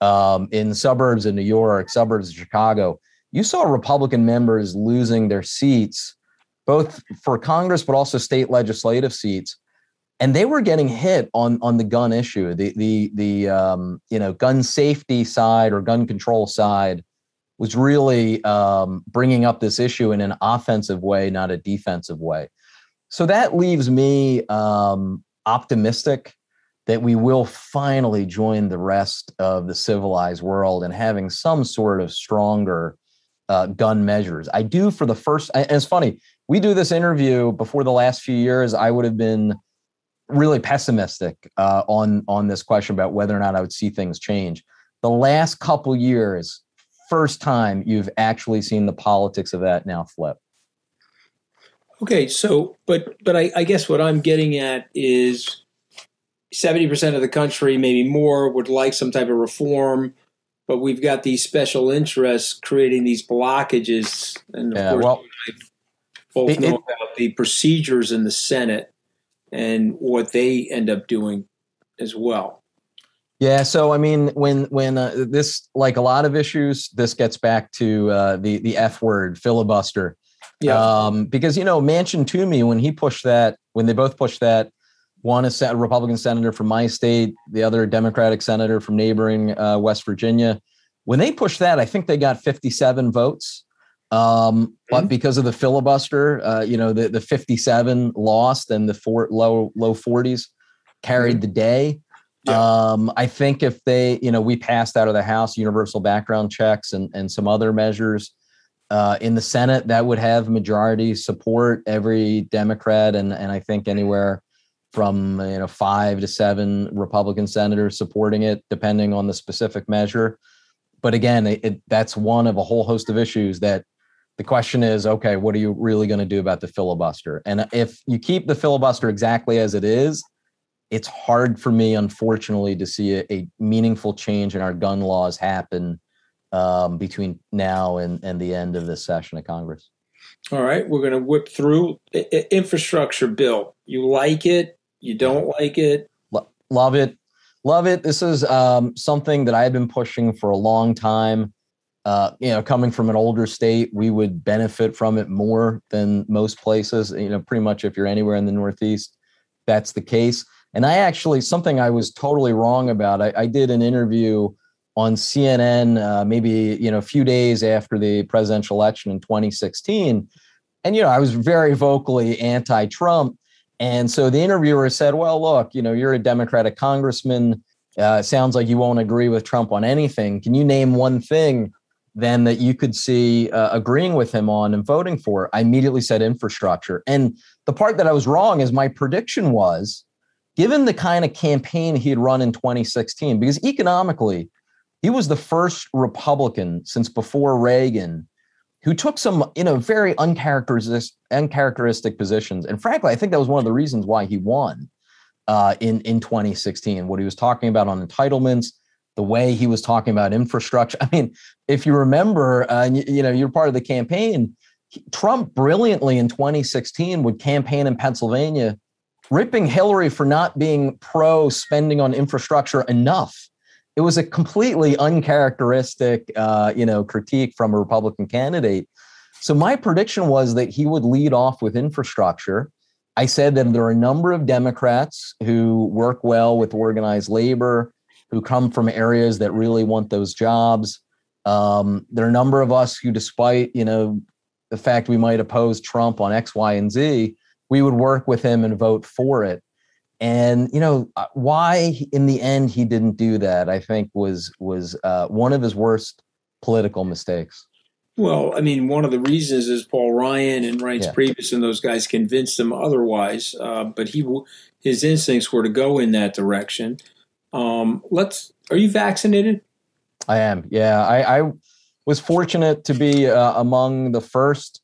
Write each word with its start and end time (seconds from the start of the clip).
um, 0.00 0.48
in 0.50 0.74
suburbs 0.74 1.26
of 1.26 1.34
New 1.34 1.42
York, 1.42 1.88
suburbs 1.88 2.30
of 2.30 2.34
Chicago, 2.34 2.98
you 3.30 3.44
saw 3.44 3.62
Republican 3.62 4.26
members 4.26 4.74
losing 4.74 5.28
their 5.28 5.42
seats, 5.42 6.16
both 6.66 7.02
for 7.22 7.38
Congress 7.38 7.82
but 7.82 7.94
also 7.94 8.18
state 8.18 8.50
legislative 8.50 9.12
seats, 9.12 9.56
and 10.20 10.34
they 10.34 10.44
were 10.44 10.60
getting 10.60 10.88
hit 10.88 11.30
on 11.34 11.58
on 11.62 11.78
the 11.78 11.84
gun 11.84 12.12
issue, 12.12 12.54
the 12.54 12.72
the 12.76 13.10
the 13.14 13.48
um, 13.48 14.00
you 14.10 14.18
know 14.18 14.32
gun 14.32 14.62
safety 14.62 15.24
side 15.24 15.72
or 15.72 15.80
gun 15.80 16.06
control 16.06 16.46
side 16.46 17.02
was 17.62 17.76
really 17.76 18.42
um, 18.42 19.04
bringing 19.06 19.44
up 19.44 19.60
this 19.60 19.78
issue 19.78 20.10
in 20.10 20.20
an 20.20 20.34
offensive 20.42 21.00
way, 21.00 21.30
not 21.30 21.52
a 21.52 21.56
defensive 21.56 22.18
way. 22.18 22.48
So 23.08 23.24
that 23.26 23.56
leaves 23.56 23.88
me 23.88 24.44
um, 24.48 25.22
optimistic 25.46 26.34
that 26.88 27.02
we 27.02 27.14
will 27.14 27.44
finally 27.44 28.26
join 28.26 28.68
the 28.68 28.78
rest 28.78 29.32
of 29.38 29.68
the 29.68 29.76
civilized 29.76 30.42
world 30.42 30.82
and 30.82 30.92
having 30.92 31.30
some 31.30 31.62
sort 31.62 32.00
of 32.00 32.10
stronger 32.10 32.96
uh, 33.48 33.66
gun 33.66 34.04
measures. 34.04 34.48
I 34.52 34.64
do 34.64 34.90
for 34.90 35.06
the 35.06 35.14
first, 35.14 35.48
and 35.54 35.64
it's 35.70 35.84
funny, 35.84 36.18
we 36.48 36.58
do 36.58 36.74
this 36.74 36.90
interview 36.90 37.52
before 37.52 37.84
the 37.84 37.92
last 37.92 38.22
few 38.22 38.34
years. 38.34 38.74
I 38.74 38.90
would 38.90 39.04
have 39.04 39.16
been 39.16 39.54
really 40.26 40.58
pessimistic 40.58 41.36
uh, 41.58 41.84
on 41.86 42.24
on 42.26 42.48
this 42.48 42.64
question 42.64 42.96
about 42.96 43.12
whether 43.12 43.36
or 43.36 43.38
not 43.38 43.54
I 43.54 43.60
would 43.60 43.72
see 43.72 43.88
things 43.88 44.18
change. 44.18 44.64
The 45.02 45.10
last 45.10 45.60
couple 45.60 45.94
years, 45.94 46.60
first 47.12 47.42
time 47.42 47.82
you've 47.84 48.08
actually 48.16 48.62
seen 48.62 48.86
the 48.86 48.92
politics 48.94 49.52
of 49.52 49.60
that 49.60 49.84
now 49.84 50.02
flip. 50.02 50.38
Okay, 52.00 52.26
so 52.26 52.74
but 52.86 53.22
but 53.22 53.36
I, 53.36 53.52
I 53.54 53.64
guess 53.64 53.86
what 53.86 54.00
I'm 54.00 54.22
getting 54.22 54.56
at 54.56 54.88
is 54.94 55.62
seventy 56.54 56.88
percent 56.88 57.14
of 57.14 57.20
the 57.20 57.28
country, 57.28 57.76
maybe 57.76 58.08
more, 58.08 58.48
would 58.48 58.70
like 58.70 58.94
some 58.94 59.10
type 59.10 59.28
of 59.28 59.36
reform, 59.36 60.14
but 60.66 60.78
we've 60.78 61.02
got 61.02 61.22
these 61.22 61.44
special 61.44 61.90
interests 61.90 62.54
creating 62.54 63.04
these 63.04 63.26
blockages, 63.26 64.34
and 64.54 64.72
of 64.72 64.78
yeah, 64.78 64.90
course, 64.92 65.04
well, 65.04 65.22
both 66.34 66.50
it, 66.52 66.60
know 66.60 66.76
it, 66.76 66.80
about 66.96 67.14
the 67.16 67.28
procedures 67.32 68.10
in 68.10 68.24
the 68.24 68.30
Senate 68.30 68.90
and 69.52 69.96
what 69.98 70.32
they 70.32 70.66
end 70.70 70.88
up 70.88 71.08
doing 71.08 71.44
as 72.00 72.16
well. 72.16 72.61
Yeah, 73.42 73.64
so 73.64 73.92
I 73.92 73.98
mean, 73.98 74.28
when 74.34 74.64
when 74.66 74.96
uh, 74.96 75.26
this 75.28 75.68
like 75.74 75.96
a 75.96 76.00
lot 76.00 76.24
of 76.24 76.36
issues, 76.36 76.88
this 76.90 77.12
gets 77.14 77.36
back 77.36 77.72
to 77.72 78.10
uh, 78.10 78.36
the 78.36 78.58
the 78.58 78.76
F 78.76 79.02
word 79.02 79.38
filibuster 79.38 80.16
yeah. 80.62 81.04
Um, 81.06 81.26
because 81.26 81.58
you 81.58 81.64
know, 81.64 81.80
Manchin 81.80 82.26
Toomey, 82.26 82.62
when 82.62 82.78
he 82.78 82.92
pushed 82.92 83.24
that, 83.24 83.56
when 83.72 83.86
they 83.86 83.92
both 83.92 84.16
pushed 84.16 84.40
that, 84.40 84.70
one 85.20 85.44
is 85.44 85.60
a 85.62 85.76
Republican 85.76 86.16
senator 86.16 86.52
from 86.52 86.68
my 86.68 86.86
state, 86.86 87.34
the 87.50 87.62
other 87.62 87.86
Democratic 87.86 88.42
senator 88.42 88.80
from 88.80 88.96
neighboring 88.96 89.56
uh, 89.58 89.78
West 89.78 90.04
Virginia. 90.04 90.60
When 91.04 91.18
they 91.18 91.32
pushed 91.32 91.58
that, 91.58 91.78
I 91.78 91.84
think 91.84 92.06
they 92.06 92.16
got 92.16 92.42
57 92.42 93.12
votes. 93.12 93.64
Um, 94.10 94.76
but 94.90 95.00
mm-hmm. 95.00 95.06
because 95.08 95.38
of 95.38 95.44
the 95.44 95.52
filibuster, 95.52 96.44
uh, 96.44 96.62
you 96.62 96.76
know, 96.76 96.92
the, 96.92 97.08
the 97.08 97.20
57 97.20 98.12
lost 98.14 98.70
and 98.70 98.88
the 98.88 98.94
four, 98.94 99.26
low 99.30 99.72
low 99.74 99.94
40s 99.94 100.48
carried 101.02 101.36
mm-hmm. 101.36 101.40
the 101.40 101.46
day. 101.46 102.00
Yeah. 102.44 102.58
Um, 102.58 103.12
I 103.16 103.26
think 103.26 103.62
if 103.62 103.82
they, 103.84 104.18
you 104.20 104.32
know, 104.32 104.40
we 104.40 104.56
passed 104.56 104.96
out 104.96 105.06
of 105.06 105.14
the 105.14 105.22
House 105.22 105.56
universal 105.56 106.00
background 106.00 106.50
checks 106.50 106.92
and, 106.92 107.08
and 107.14 107.30
some 107.30 107.46
other 107.46 107.72
measures 107.72 108.34
uh, 108.90 109.16
in 109.20 109.34
the 109.34 109.40
Senate, 109.40 109.86
that 109.88 110.04
would 110.06 110.18
have 110.18 110.48
majority 110.48 111.14
support. 111.14 111.82
Every 111.86 112.42
Democrat 112.42 113.14
and 113.14 113.32
and 113.32 113.52
I 113.52 113.60
think 113.60 113.88
anywhere 113.88 114.42
from 114.92 115.40
you 115.40 115.58
know 115.58 115.66
five 115.66 116.20
to 116.20 116.26
seven 116.26 116.88
Republican 116.92 117.46
senators 117.46 117.96
supporting 117.96 118.42
it, 118.42 118.64
depending 118.70 119.12
on 119.14 119.26
the 119.26 119.34
specific 119.34 119.88
measure. 119.88 120.38
But 121.00 121.14
again, 121.14 121.46
it, 121.46 121.60
it, 121.64 121.82
that's 121.88 122.16
one 122.16 122.46
of 122.46 122.56
a 122.56 122.62
whole 122.62 122.84
host 122.84 123.08
of 123.08 123.18
issues 123.18 123.60
that 123.60 123.84
the 124.38 124.44
question 124.44 124.82
is, 124.82 125.06
okay, 125.06 125.36
what 125.36 125.54
are 125.54 125.58
you 125.58 125.74
really 125.78 126.06
going 126.06 126.20
to 126.20 126.26
do 126.26 126.40
about 126.40 126.60
the 126.60 126.68
filibuster? 126.68 127.42
And 127.44 127.66
if 127.72 128.00
you 128.06 128.18
keep 128.18 128.46
the 128.46 128.54
filibuster 128.54 129.08
exactly 129.08 129.58
as 129.58 129.74
it 129.74 129.84
is, 129.84 130.22
it's 130.92 131.08
hard 131.08 131.58
for 131.58 131.72
me, 131.72 131.94
unfortunately, 131.94 132.76
to 132.76 132.86
see 132.86 133.14
a, 133.14 133.24
a 133.32 133.48
meaningful 133.58 134.12
change 134.12 134.54
in 134.54 134.60
our 134.60 134.74
gun 134.74 135.00
laws 135.00 135.38
happen 135.38 135.98
um, 136.52 136.98
between 136.98 137.40
now 137.50 137.96
and, 137.96 138.22
and 138.22 138.38
the 138.38 138.54
end 138.54 138.76
of 138.76 138.86
this 138.86 139.02
session 139.02 139.38
of 139.38 139.44
Congress. 139.44 139.88
All 140.52 140.62
right, 140.62 140.86
we're 140.86 141.00
going 141.00 141.12
to 141.12 141.18
whip 141.18 141.48
through 141.48 141.98
I- 142.14 142.46
infrastructure 142.50 143.26
bill. 143.26 143.74
You 143.86 144.06
like 144.06 144.44
it? 144.44 144.78
You 145.00 145.14
don't 145.14 145.48
like 145.58 145.78
it? 145.78 146.08
love 146.70 146.94
it, 146.94 147.16
love 147.64 147.86
it. 147.86 148.02
This 148.02 148.22
is 148.22 148.44
um, 148.44 148.96
something 148.96 149.46
that 149.46 149.54
I've 149.54 149.72
been 149.72 149.88
pushing 149.88 150.32
for 150.32 150.50
a 150.50 150.56
long 150.56 150.94
time. 150.94 151.54
Uh, 152.04 152.32
you 152.40 152.48
know, 152.48 152.62
coming 152.62 152.90
from 152.90 153.08
an 153.08 153.16
older 153.16 153.46
state, 153.46 153.90
we 153.94 154.10
would 154.10 154.44
benefit 154.44 154.94
from 154.96 155.16
it 155.18 155.28
more 155.28 155.80
than 155.90 156.26
most 156.28 156.60
places. 156.60 157.12
You 157.12 157.28
know, 157.28 157.40
pretty 157.40 157.62
much 157.62 157.84
if 157.84 157.96
you're 157.96 158.06
anywhere 158.06 158.36
in 158.36 158.44
the 158.44 158.52
Northeast, 158.52 159.16
that's 159.66 159.92
the 159.92 160.00
case. 160.00 160.44
And 160.74 160.86
I 160.86 160.94
actually 160.94 161.40
something 161.40 161.78
I 161.78 161.90
was 161.90 162.10
totally 162.10 162.52
wrong 162.52 162.88
about. 162.88 163.20
I, 163.20 163.32
I 163.36 163.46
did 163.46 163.70
an 163.70 163.82
interview 163.82 164.48
on 164.96 165.14
CNN, 165.14 166.00
uh, 166.02 166.24
maybe 166.24 166.76
you 166.80 166.90
know 166.90 166.98
a 166.98 167.02
few 167.02 167.24
days 167.24 167.62
after 167.62 167.98
the 167.98 168.24
presidential 168.24 168.76
election 168.76 169.10
in 169.10 169.20
2016, 169.20 170.28
and 170.84 170.96
you 170.96 171.02
know 171.02 171.08
I 171.08 171.18
was 171.18 171.32
very 171.32 171.74
vocally 171.74 172.38
anti-Trump, 172.40 173.36
and 173.80 174.10
so 174.10 174.28
the 174.28 174.40
interviewer 174.40 174.90
said, 174.90 175.14
"Well, 175.14 175.40
look, 175.40 175.74
you 175.74 175.82
know 175.82 175.92
you're 175.92 176.14
a 176.14 176.18
Democratic 176.18 176.76
congressman. 176.76 177.62
Uh, 177.98 178.22
sounds 178.22 178.54
like 178.54 178.68
you 178.68 178.78
won't 178.78 178.98
agree 178.98 179.28
with 179.28 179.44
Trump 179.44 179.72
on 179.72 179.84
anything. 179.84 180.40
Can 180.40 180.54
you 180.54 180.64
name 180.64 180.94
one 180.94 181.20
thing 181.20 181.72
then 182.14 182.44
that 182.44 182.58
you 182.58 182.74
could 182.74 182.94
see 182.94 183.50
uh, 183.50 183.74
agreeing 183.74 184.14
with 184.14 184.32
him 184.32 184.50
on 184.50 184.74
and 184.74 184.84
voting 184.84 185.16
for?" 185.18 185.48
I 185.54 185.60
immediately 185.60 186.02
said 186.02 186.20
infrastructure, 186.20 187.02
and 187.06 187.38
the 187.64 187.72
part 187.72 187.96
that 187.96 188.06
I 188.06 188.12
was 188.12 188.26
wrong 188.26 188.60
is 188.60 188.72
my 188.72 188.88
prediction 188.88 189.52
was. 189.52 190.04
Given 190.56 190.84
the 190.84 190.94
kind 190.94 191.24
of 191.24 191.32
campaign 191.32 191.96
he 191.96 192.10
had 192.10 192.18
run 192.18 192.42
in 192.42 192.52
2016, 192.52 193.40
because 193.40 193.62
economically, 193.64 194.50
he 195.00 195.10
was 195.10 195.28
the 195.28 195.36
first 195.36 195.88
Republican 195.92 196.84
since 196.84 197.08
before 197.08 197.58
Reagan 197.58 198.28
who 198.82 198.94
took 198.94 199.16
some, 199.16 199.50
you 199.56 199.64
know, 199.64 199.76
very 199.76 200.16
uncharacteristic, 200.18 201.14
uncharacteristic 201.30 202.18
positions. 202.18 202.66
And 202.66 202.82
frankly, 202.82 203.12
I 203.12 203.16
think 203.16 203.30
that 203.32 203.38
was 203.38 203.48
one 203.48 203.60
of 203.60 203.64
the 203.64 203.72
reasons 203.72 204.06
why 204.06 204.24
he 204.24 204.36
won 204.36 204.90
uh, 205.48 205.76
in 205.80 206.00
in 206.02 206.20
2016. 206.20 207.06
What 207.06 207.18
he 207.18 207.24
was 207.24 207.34
talking 207.34 207.68
about 207.68 207.88
on 207.88 208.06
entitlements, 208.06 208.72
the 209.16 209.22
way 209.22 209.54
he 209.54 209.66
was 209.66 209.82
talking 209.82 210.12
about 210.12 210.32
infrastructure. 210.32 210.98
I 211.00 211.08
mean, 211.12 211.34
if 211.68 211.86
you 211.86 211.94
remember, 211.94 212.70
uh, 212.70 212.86
you, 212.86 213.04
you 213.06 213.22
know, 213.22 213.30
you're 213.30 213.48
part 213.48 213.68
of 213.68 213.74
the 213.74 213.80
campaign. 213.80 214.56
Trump 215.10 215.54
brilliantly 215.54 216.18
in 216.18 216.28
2016 216.28 217.22
would 217.22 217.38
campaign 217.38 217.86
in 217.86 217.96
Pennsylvania, 217.96 218.78
ripping 219.32 219.66
Hillary 219.66 220.08
for 220.08 220.26
not 220.26 220.58
being 220.58 220.98
pro 220.98 221.48
spending 221.48 222.00
on 222.00 222.14
infrastructure 222.14 222.82
enough 222.82 223.34
it 223.96 224.00
was 224.00 224.16
a 224.16 224.22
completely 224.22 224.96
uncharacteristic, 224.96 226.30
uh, 226.36 226.72
you 226.74 226.86
know, 226.86 227.04
critique 227.04 227.54
from 227.56 227.74
a 227.74 227.78
Republican 227.78 228.26
candidate. 228.26 228.88
So 229.40 229.54
my 229.54 229.76
prediction 229.76 230.28
was 230.28 230.54
that 230.54 230.70
he 230.70 230.86
would 230.86 231.04
lead 231.04 231.32
off 231.32 231.60
with 231.60 231.76
infrastructure. 231.76 232.70
I 233.16 233.26
said 233.26 233.54
that 233.56 233.72
there 233.72 233.82
are 233.82 233.90
a 233.90 233.94
number 233.94 234.32
of 234.32 234.46
Democrats 234.46 235.34
who 235.44 235.86
work 235.86 236.24
well 236.24 236.56
with 236.56 236.72
organized 236.72 237.28
labor, 237.28 237.92
who 238.30 238.40
come 238.40 238.70
from 238.70 238.88
areas 238.88 239.38
that 239.40 239.52
really 239.52 239.84
want 239.84 240.08
those 240.08 240.32
jobs. 240.32 241.00
Um, 241.44 242.06
there 242.10 242.24
are 242.24 242.30
a 242.30 242.32
number 242.32 242.62
of 242.62 242.72
us 242.72 242.96
who, 242.96 243.10
despite 243.10 243.74
you 243.74 243.84
know 243.84 244.22
the 244.70 244.78
fact 244.78 245.08
we 245.08 245.18
might 245.18 245.40
oppose 245.40 245.82
Trump 245.82 246.18
on 246.18 246.32
X, 246.32 246.54
Y, 246.54 246.72
and 246.74 246.90
Z, 246.90 247.36
we 247.72 247.80
would 247.80 247.94
work 247.94 248.28
with 248.28 248.42
him 248.42 248.64
and 248.64 248.78
vote 248.78 249.06
for 249.06 249.42
it. 249.42 249.62
And 250.20 250.68
you 250.74 250.78
know 250.78 251.08
uh, 251.16 251.24
why 251.32 251.94
in 252.12 252.26
the 252.26 252.38
end 252.42 252.68
he 252.70 252.84
didn't 252.84 253.16
do 253.16 253.38
that 253.38 253.70
i 253.70 253.80
think 253.80 254.10
was 254.14 254.52
was 254.60 254.94
uh, 255.02 255.26
one 255.28 255.52
of 255.54 255.62
his 255.62 255.74
worst 255.74 256.22
political 256.60 257.04
mistakes. 257.04 257.66
Well 258.18 258.54
i 258.54 258.60
mean 258.60 258.88
one 258.88 259.06
of 259.06 259.10
the 259.10 259.18
reasons 259.18 259.68
is 259.68 259.84
paul 259.84 260.12
ryan 260.12 260.64
and 260.64 260.80
reince 260.80 261.06
yeah. 261.06 261.12
priebus 261.12 261.52
and 261.52 261.62
those 261.62 261.80
guys 261.80 262.06
convinced 262.06 262.60
him 262.60 262.72
otherwise 262.72 263.56
uh, 263.58 263.84
but 263.84 264.10
he 264.10 264.22
his 264.80 265.02
instincts 265.02 265.50
were 265.50 265.62
to 265.62 265.70
go 265.70 265.98
in 265.98 266.12
that 266.12 266.34
direction. 266.34 266.98
Um, 267.54 268.02
let's 268.10 268.52
are 268.70 268.76
you 268.76 268.90
vaccinated? 268.90 269.62
I 270.28 270.38
am 270.38 270.66
yeah. 270.68 271.06
I, 271.06 271.38
I 271.38 271.52
was 272.04 272.20
fortunate 272.20 272.84
to 272.84 272.94
be 272.94 273.28
uh, 273.28 273.54
among 273.58 274.12
the 274.12 274.20
first 274.20 274.81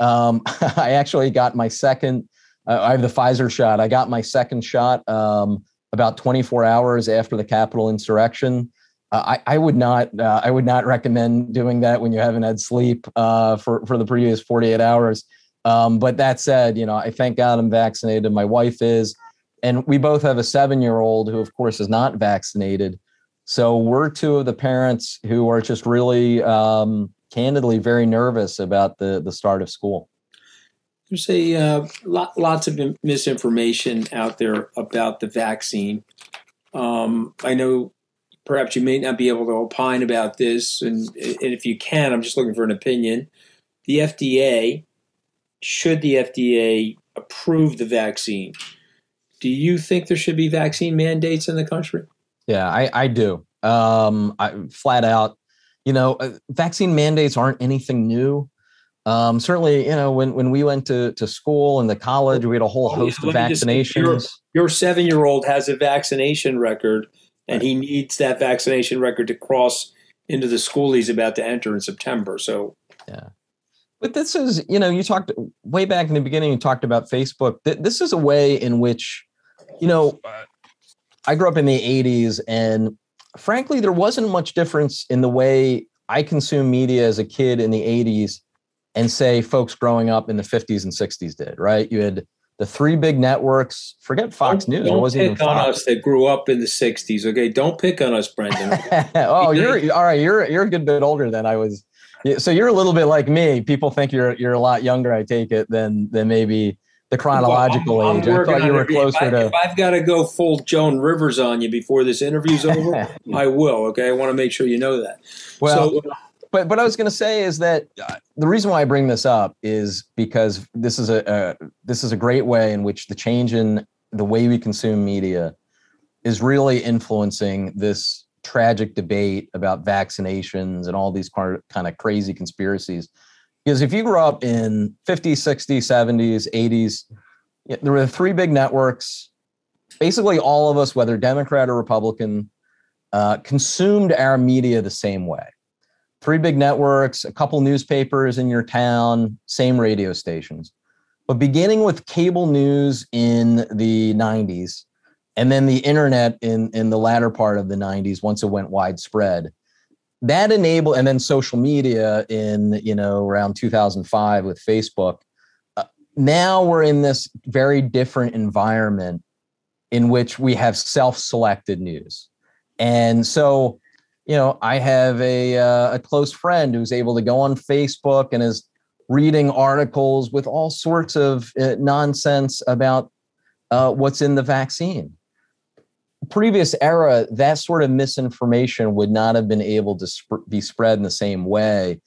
um, 0.00 0.42
i 0.76 0.90
actually 0.90 1.30
got 1.30 1.54
my 1.54 1.68
second 1.68 2.28
I 2.68 2.90
have 2.90 3.00
the 3.00 3.08
Pfizer 3.08 3.50
shot. 3.50 3.80
I 3.80 3.88
got 3.88 4.10
my 4.10 4.20
second 4.20 4.62
shot 4.62 5.08
um, 5.08 5.64
about 5.92 6.18
24 6.18 6.64
hours 6.64 7.08
after 7.08 7.36
the 7.36 7.44
Capitol 7.44 7.88
insurrection. 7.88 8.70
Uh, 9.10 9.38
I, 9.46 9.54
I, 9.54 9.58
would 9.58 9.76
not. 9.76 10.10
Uh, 10.20 10.42
I 10.44 10.50
would 10.50 10.66
not 10.66 10.84
recommend 10.84 11.54
doing 11.54 11.80
that 11.80 12.02
when 12.02 12.12
you 12.12 12.20
haven't 12.20 12.42
had 12.42 12.60
sleep 12.60 13.06
uh, 13.16 13.56
for 13.56 13.86
for 13.86 13.96
the 13.96 14.04
previous 14.04 14.42
48 14.42 14.82
hours. 14.82 15.24
Um, 15.64 15.98
but 15.98 16.18
that 16.18 16.40
said, 16.40 16.76
you 16.76 16.84
know, 16.84 16.94
I 16.94 17.10
thank 17.10 17.38
God 17.38 17.58
I'm 17.58 17.70
vaccinated. 17.70 18.30
My 18.32 18.44
wife 18.44 18.82
is, 18.82 19.16
and 19.62 19.86
we 19.86 19.96
both 19.96 20.20
have 20.22 20.36
a 20.36 20.44
seven 20.44 20.82
year 20.82 21.00
old 21.00 21.30
who, 21.30 21.38
of 21.38 21.54
course, 21.54 21.80
is 21.80 21.88
not 21.88 22.16
vaccinated. 22.16 22.98
So 23.46 23.78
we're 23.78 24.10
two 24.10 24.36
of 24.36 24.44
the 24.44 24.52
parents 24.52 25.18
who 25.26 25.48
are 25.48 25.62
just 25.62 25.86
really, 25.86 26.42
um, 26.42 27.10
candidly 27.30 27.78
very 27.78 28.06
nervous 28.06 28.58
about 28.58 28.98
the 28.98 29.20
the 29.20 29.32
start 29.32 29.62
of 29.62 29.70
school. 29.70 30.08
There's 31.08 31.28
a 31.30 31.56
uh, 31.56 31.88
lot, 32.04 32.36
lots 32.36 32.68
of 32.68 32.78
misinformation 33.02 34.04
out 34.12 34.38
there 34.38 34.68
about 34.76 35.20
the 35.20 35.26
vaccine. 35.26 36.04
Um, 36.74 37.34
I 37.42 37.54
know 37.54 37.92
perhaps 38.44 38.76
you 38.76 38.82
may 38.82 38.98
not 38.98 39.16
be 39.16 39.28
able 39.28 39.46
to 39.46 39.52
opine 39.52 40.02
about 40.02 40.36
this, 40.36 40.82
and, 40.82 41.08
and 41.16 41.36
if 41.40 41.64
you 41.64 41.78
can, 41.78 42.12
I'm 42.12 42.20
just 42.20 42.36
looking 42.36 42.54
for 42.54 42.64
an 42.64 42.70
opinion. 42.70 43.28
The 43.86 44.00
FDA, 44.00 44.84
should 45.62 46.02
the 46.02 46.16
FDA 46.16 46.96
approve 47.16 47.78
the 47.78 47.86
vaccine, 47.86 48.52
do 49.40 49.48
you 49.48 49.78
think 49.78 50.08
there 50.08 50.16
should 50.16 50.36
be 50.36 50.48
vaccine 50.48 50.96
mandates 50.96 51.48
in 51.48 51.56
the 51.56 51.64
country? 51.64 52.02
Yeah, 52.46 52.68
I, 52.68 52.90
I 52.92 53.06
do. 53.08 53.44
Um, 53.62 54.34
I, 54.38 54.52
flat 54.70 55.04
out, 55.04 55.38
you 55.88 55.94
know, 55.94 56.16
uh, 56.16 56.32
vaccine 56.50 56.94
mandates 56.94 57.38
aren't 57.38 57.62
anything 57.62 58.06
new. 58.06 58.46
Um, 59.06 59.40
certainly, 59.40 59.86
you 59.86 59.96
know, 59.96 60.12
when, 60.12 60.34
when 60.34 60.50
we 60.50 60.62
went 60.62 60.86
to, 60.88 61.14
to 61.14 61.26
school 61.26 61.80
and 61.80 61.88
the 61.88 61.96
college, 61.96 62.44
we 62.44 62.56
had 62.56 62.60
a 62.60 62.68
whole 62.68 62.90
oh, 62.92 62.94
host 62.94 63.24
of 63.24 63.32
vaccinations. 63.32 63.94
Your, 63.94 64.18
your 64.52 64.68
seven 64.68 65.06
year 65.06 65.24
old 65.24 65.46
has 65.46 65.66
a 65.66 65.76
vaccination 65.76 66.58
record, 66.58 67.06
and 67.48 67.62
he 67.62 67.74
needs 67.74 68.18
that 68.18 68.38
vaccination 68.38 69.00
record 69.00 69.28
to 69.28 69.34
cross 69.34 69.90
into 70.28 70.46
the 70.46 70.58
school 70.58 70.92
he's 70.92 71.08
about 71.08 71.36
to 71.36 71.42
enter 71.42 71.72
in 71.72 71.80
September. 71.80 72.36
So, 72.36 72.76
yeah. 73.08 73.28
But 73.98 74.12
this 74.12 74.34
is, 74.34 74.62
you 74.68 74.78
know, 74.78 74.90
you 74.90 75.02
talked 75.02 75.32
way 75.64 75.86
back 75.86 76.08
in 76.08 76.12
the 76.12 76.20
beginning, 76.20 76.50
you 76.50 76.58
talked 76.58 76.84
about 76.84 77.08
Facebook. 77.08 77.60
This 77.64 78.02
is 78.02 78.12
a 78.12 78.18
way 78.18 78.56
in 78.56 78.78
which, 78.78 79.24
you 79.80 79.88
know, 79.88 80.20
I 81.26 81.34
grew 81.34 81.48
up 81.48 81.56
in 81.56 81.64
the 81.64 81.80
80s, 81.80 82.40
and 82.46 82.98
frankly, 83.38 83.80
there 83.80 83.92
wasn't 83.92 84.28
much 84.28 84.54
difference 84.54 85.06
in 85.08 85.20
the 85.20 85.28
way 85.28 85.86
I 86.08 86.22
consumed 86.22 86.70
media 86.70 87.06
as 87.06 87.18
a 87.18 87.24
kid 87.24 87.60
in 87.60 87.70
the 87.70 87.82
80s 87.82 88.40
and 88.94 89.10
say 89.10 89.42
folks 89.42 89.74
growing 89.74 90.10
up 90.10 90.28
in 90.28 90.36
the 90.36 90.42
50s 90.42 90.82
and 90.82 90.92
60s 90.92 91.36
did, 91.36 91.58
right? 91.58 91.90
You 91.92 92.02
had 92.02 92.26
the 92.58 92.66
three 92.66 92.96
big 92.96 93.18
networks. 93.18 93.94
Forget 94.00 94.34
Fox 94.34 94.64
don't, 94.64 94.74
News. 94.74 94.88
Don't 94.88 94.98
it 94.98 95.00
wasn't 95.00 95.22
pick 95.22 95.32
even 95.32 95.48
on 95.48 95.70
us 95.70 95.84
that 95.84 96.02
grew 96.02 96.26
up 96.26 96.48
in 96.48 96.58
the 96.58 96.66
60s. 96.66 97.24
Okay, 97.24 97.48
don't 97.48 97.78
pick 97.78 98.00
on 98.00 98.14
us, 98.14 98.28
Brendan. 98.28 98.78
oh, 99.14 99.52
you're 99.52 99.92
all 99.94 100.02
right. 100.02 100.20
You're 100.20 100.48
you're 100.48 100.64
a 100.64 100.70
good 100.70 100.84
bit 100.84 101.02
older 101.02 101.30
than 101.30 101.46
I 101.46 101.56
was. 101.56 101.84
So 102.38 102.50
you're 102.50 102.66
a 102.66 102.72
little 102.72 102.92
bit 102.92 103.04
like 103.04 103.28
me. 103.28 103.60
People 103.60 103.90
think 103.90 104.12
you're 104.12 104.34
you're 104.34 104.52
a 104.52 104.58
lot 104.58 104.82
younger. 104.82 105.12
I 105.12 105.22
take 105.22 105.52
it 105.52 105.70
than 105.70 106.10
than 106.10 106.26
maybe 106.26 106.78
the 107.10 107.18
chronological 107.18 107.98
well, 107.98 108.10
I'm, 108.10 108.18
age. 108.18 108.28
I'm 108.28 108.40
i 108.40 108.44
thought 108.44 108.64
you 108.64 108.72
were 108.72 108.84
closer 108.84 109.16
if 109.16 109.22
I, 109.22 109.30
to. 109.30 109.46
If 109.46 109.54
I've 109.54 109.76
got 109.76 109.90
to 109.90 110.00
go 110.00 110.24
full 110.24 110.58
Joan 110.60 110.98
Rivers 110.98 111.38
on 111.38 111.60
you 111.60 111.70
before 111.70 112.04
this 112.04 112.20
interview's 112.20 112.64
over, 112.64 113.08
I 113.34 113.46
will. 113.46 113.86
Okay, 113.86 114.08
I 114.08 114.12
want 114.12 114.30
to 114.30 114.34
make 114.34 114.52
sure 114.52 114.66
you 114.66 114.78
know 114.78 115.02
that. 115.02 115.20
Well, 115.60 115.90
so, 115.90 116.02
but 116.50 116.68
what 116.68 116.78
I 116.78 116.84
was 116.84 116.96
going 116.96 117.06
to 117.06 117.10
say 117.10 117.42
is 117.42 117.58
that 117.58 117.88
uh, 118.02 118.16
the 118.36 118.46
reason 118.46 118.70
why 118.70 118.82
I 118.82 118.84
bring 118.84 119.08
this 119.08 119.26
up 119.26 119.56
is 119.62 120.04
because 120.16 120.66
this 120.74 120.98
is 120.98 121.08
a, 121.08 121.56
a 121.60 121.66
this 121.84 122.04
is 122.04 122.12
a 122.12 122.16
great 122.16 122.46
way 122.46 122.72
in 122.72 122.82
which 122.82 123.06
the 123.06 123.14
change 123.14 123.54
in 123.54 123.86
the 124.12 124.24
way 124.24 124.48
we 124.48 124.58
consume 124.58 125.04
media 125.04 125.54
is 126.24 126.42
really 126.42 126.82
influencing 126.82 127.72
this 127.74 128.26
tragic 128.42 128.94
debate 128.94 129.50
about 129.54 129.84
vaccinations 129.84 130.86
and 130.86 130.96
all 130.96 131.12
these 131.12 131.28
kind 131.28 131.86
of 131.86 131.96
crazy 131.98 132.32
conspiracies. 132.32 133.08
Because 133.68 133.82
if 133.82 133.92
you 133.92 134.02
grew 134.02 134.18
up 134.18 134.42
in 134.42 134.96
50s, 135.06 135.32
60s, 135.32 135.84
70s, 135.84 136.48
80s, 136.54 137.04
there 137.82 137.92
were 137.92 138.06
three 138.06 138.32
big 138.32 138.50
networks. 138.50 139.28
Basically, 140.00 140.38
all 140.38 140.70
of 140.70 140.78
us, 140.78 140.96
whether 140.96 141.18
Democrat 141.18 141.68
or 141.68 141.76
Republican, 141.76 142.48
uh, 143.12 143.36
consumed 143.44 144.12
our 144.12 144.38
media 144.38 144.80
the 144.80 144.88
same 144.88 145.26
way 145.26 145.44
three 146.22 146.38
big 146.38 146.56
networks, 146.56 147.26
a 147.26 147.32
couple 147.32 147.60
newspapers 147.60 148.38
in 148.38 148.48
your 148.48 148.62
town, 148.62 149.38
same 149.44 149.78
radio 149.78 150.14
stations. 150.14 150.72
But 151.26 151.34
beginning 151.34 151.82
with 151.82 152.06
cable 152.06 152.46
news 152.46 153.06
in 153.12 153.66
the 153.70 154.14
90s 154.14 154.86
and 155.36 155.52
then 155.52 155.66
the 155.66 155.80
internet 155.80 156.38
in, 156.40 156.70
in 156.72 156.88
the 156.88 156.98
latter 156.98 157.28
part 157.28 157.58
of 157.58 157.68
the 157.68 157.76
90s 157.76 158.22
once 158.22 158.42
it 158.42 158.46
went 158.46 158.70
widespread, 158.70 159.52
that 160.22 160.50
enabled 160.50 160.96
and 160.96 161.06
then 161.06 161.18
social 161.18 161.58
media 161.58 162.26
in 162.28 162.80
you 162.82 162.94
know 162.94 163.26
around 163.26 163.54
2005 163.54 164.44
with 164.44 164.60
Facebook. 164.66 165.20
Uh, 165.76 165.84
now 166.16 166.62
we're 166.62 166.82
in 166.82 167.02
this 167.02 167.28
very 167.46 167.80
different 167.80 168.34
environment 168.34 169.22
in 169.90 170.08
which 170.08 170.38
we 170.38 170.54
have 170.54 170.76
self-selected 170.76 171.80
news. 171.80 172.28
And 172.78 173.26
so 173.26 173.80
you 174.28 174.36
know, 174.36 174.58
I 174.60 174.78
have 174.78 175.20
a 175.22 175.56
uh, 175.56 175.94
a 175.94 175.98
close 175.98 176.32
friend 176.32 176.74
who's 176.74 176.92
able 176.92 177.16
to 177.16 177.22
go 177.22 177.40
on 177.40 177.54
Facebook 177.54 178.28
and 178.32 178.42
is 178.42 178.68
reading 179.08 179.50
articles 179.50 180.30
with 180.30 180.46
all 180.46 180.68
sorts 180.68 181.16
of 181.16 181.50
uh, 181.58 181.76
nonsense 181.78 182.62
about 182.66 183.10
uh, 183.70 183.90
what's 183.90 184.20
in 184.20 184.34
the 184.34 184.42
vaccine. 184.42 185.14
Previous 186.30 186.74
era, 186.80 187.26
that 187.30 187.58
sort 187.58 187.82
of 187.82 187.90
misinformation 187.90 188.94
would 188.94 189.10
not 189.10 189.34
have 189.34 189.48
been 189.48 189.62
able 189.62 189.96
to 189.96 190.06
sp- 190.06 190.44
be 190.48 190.60
spread 190.60 190.98
in 190.98 191.02
the 191.02 191.10
same 191.10 191.44
way, 191.44 192.00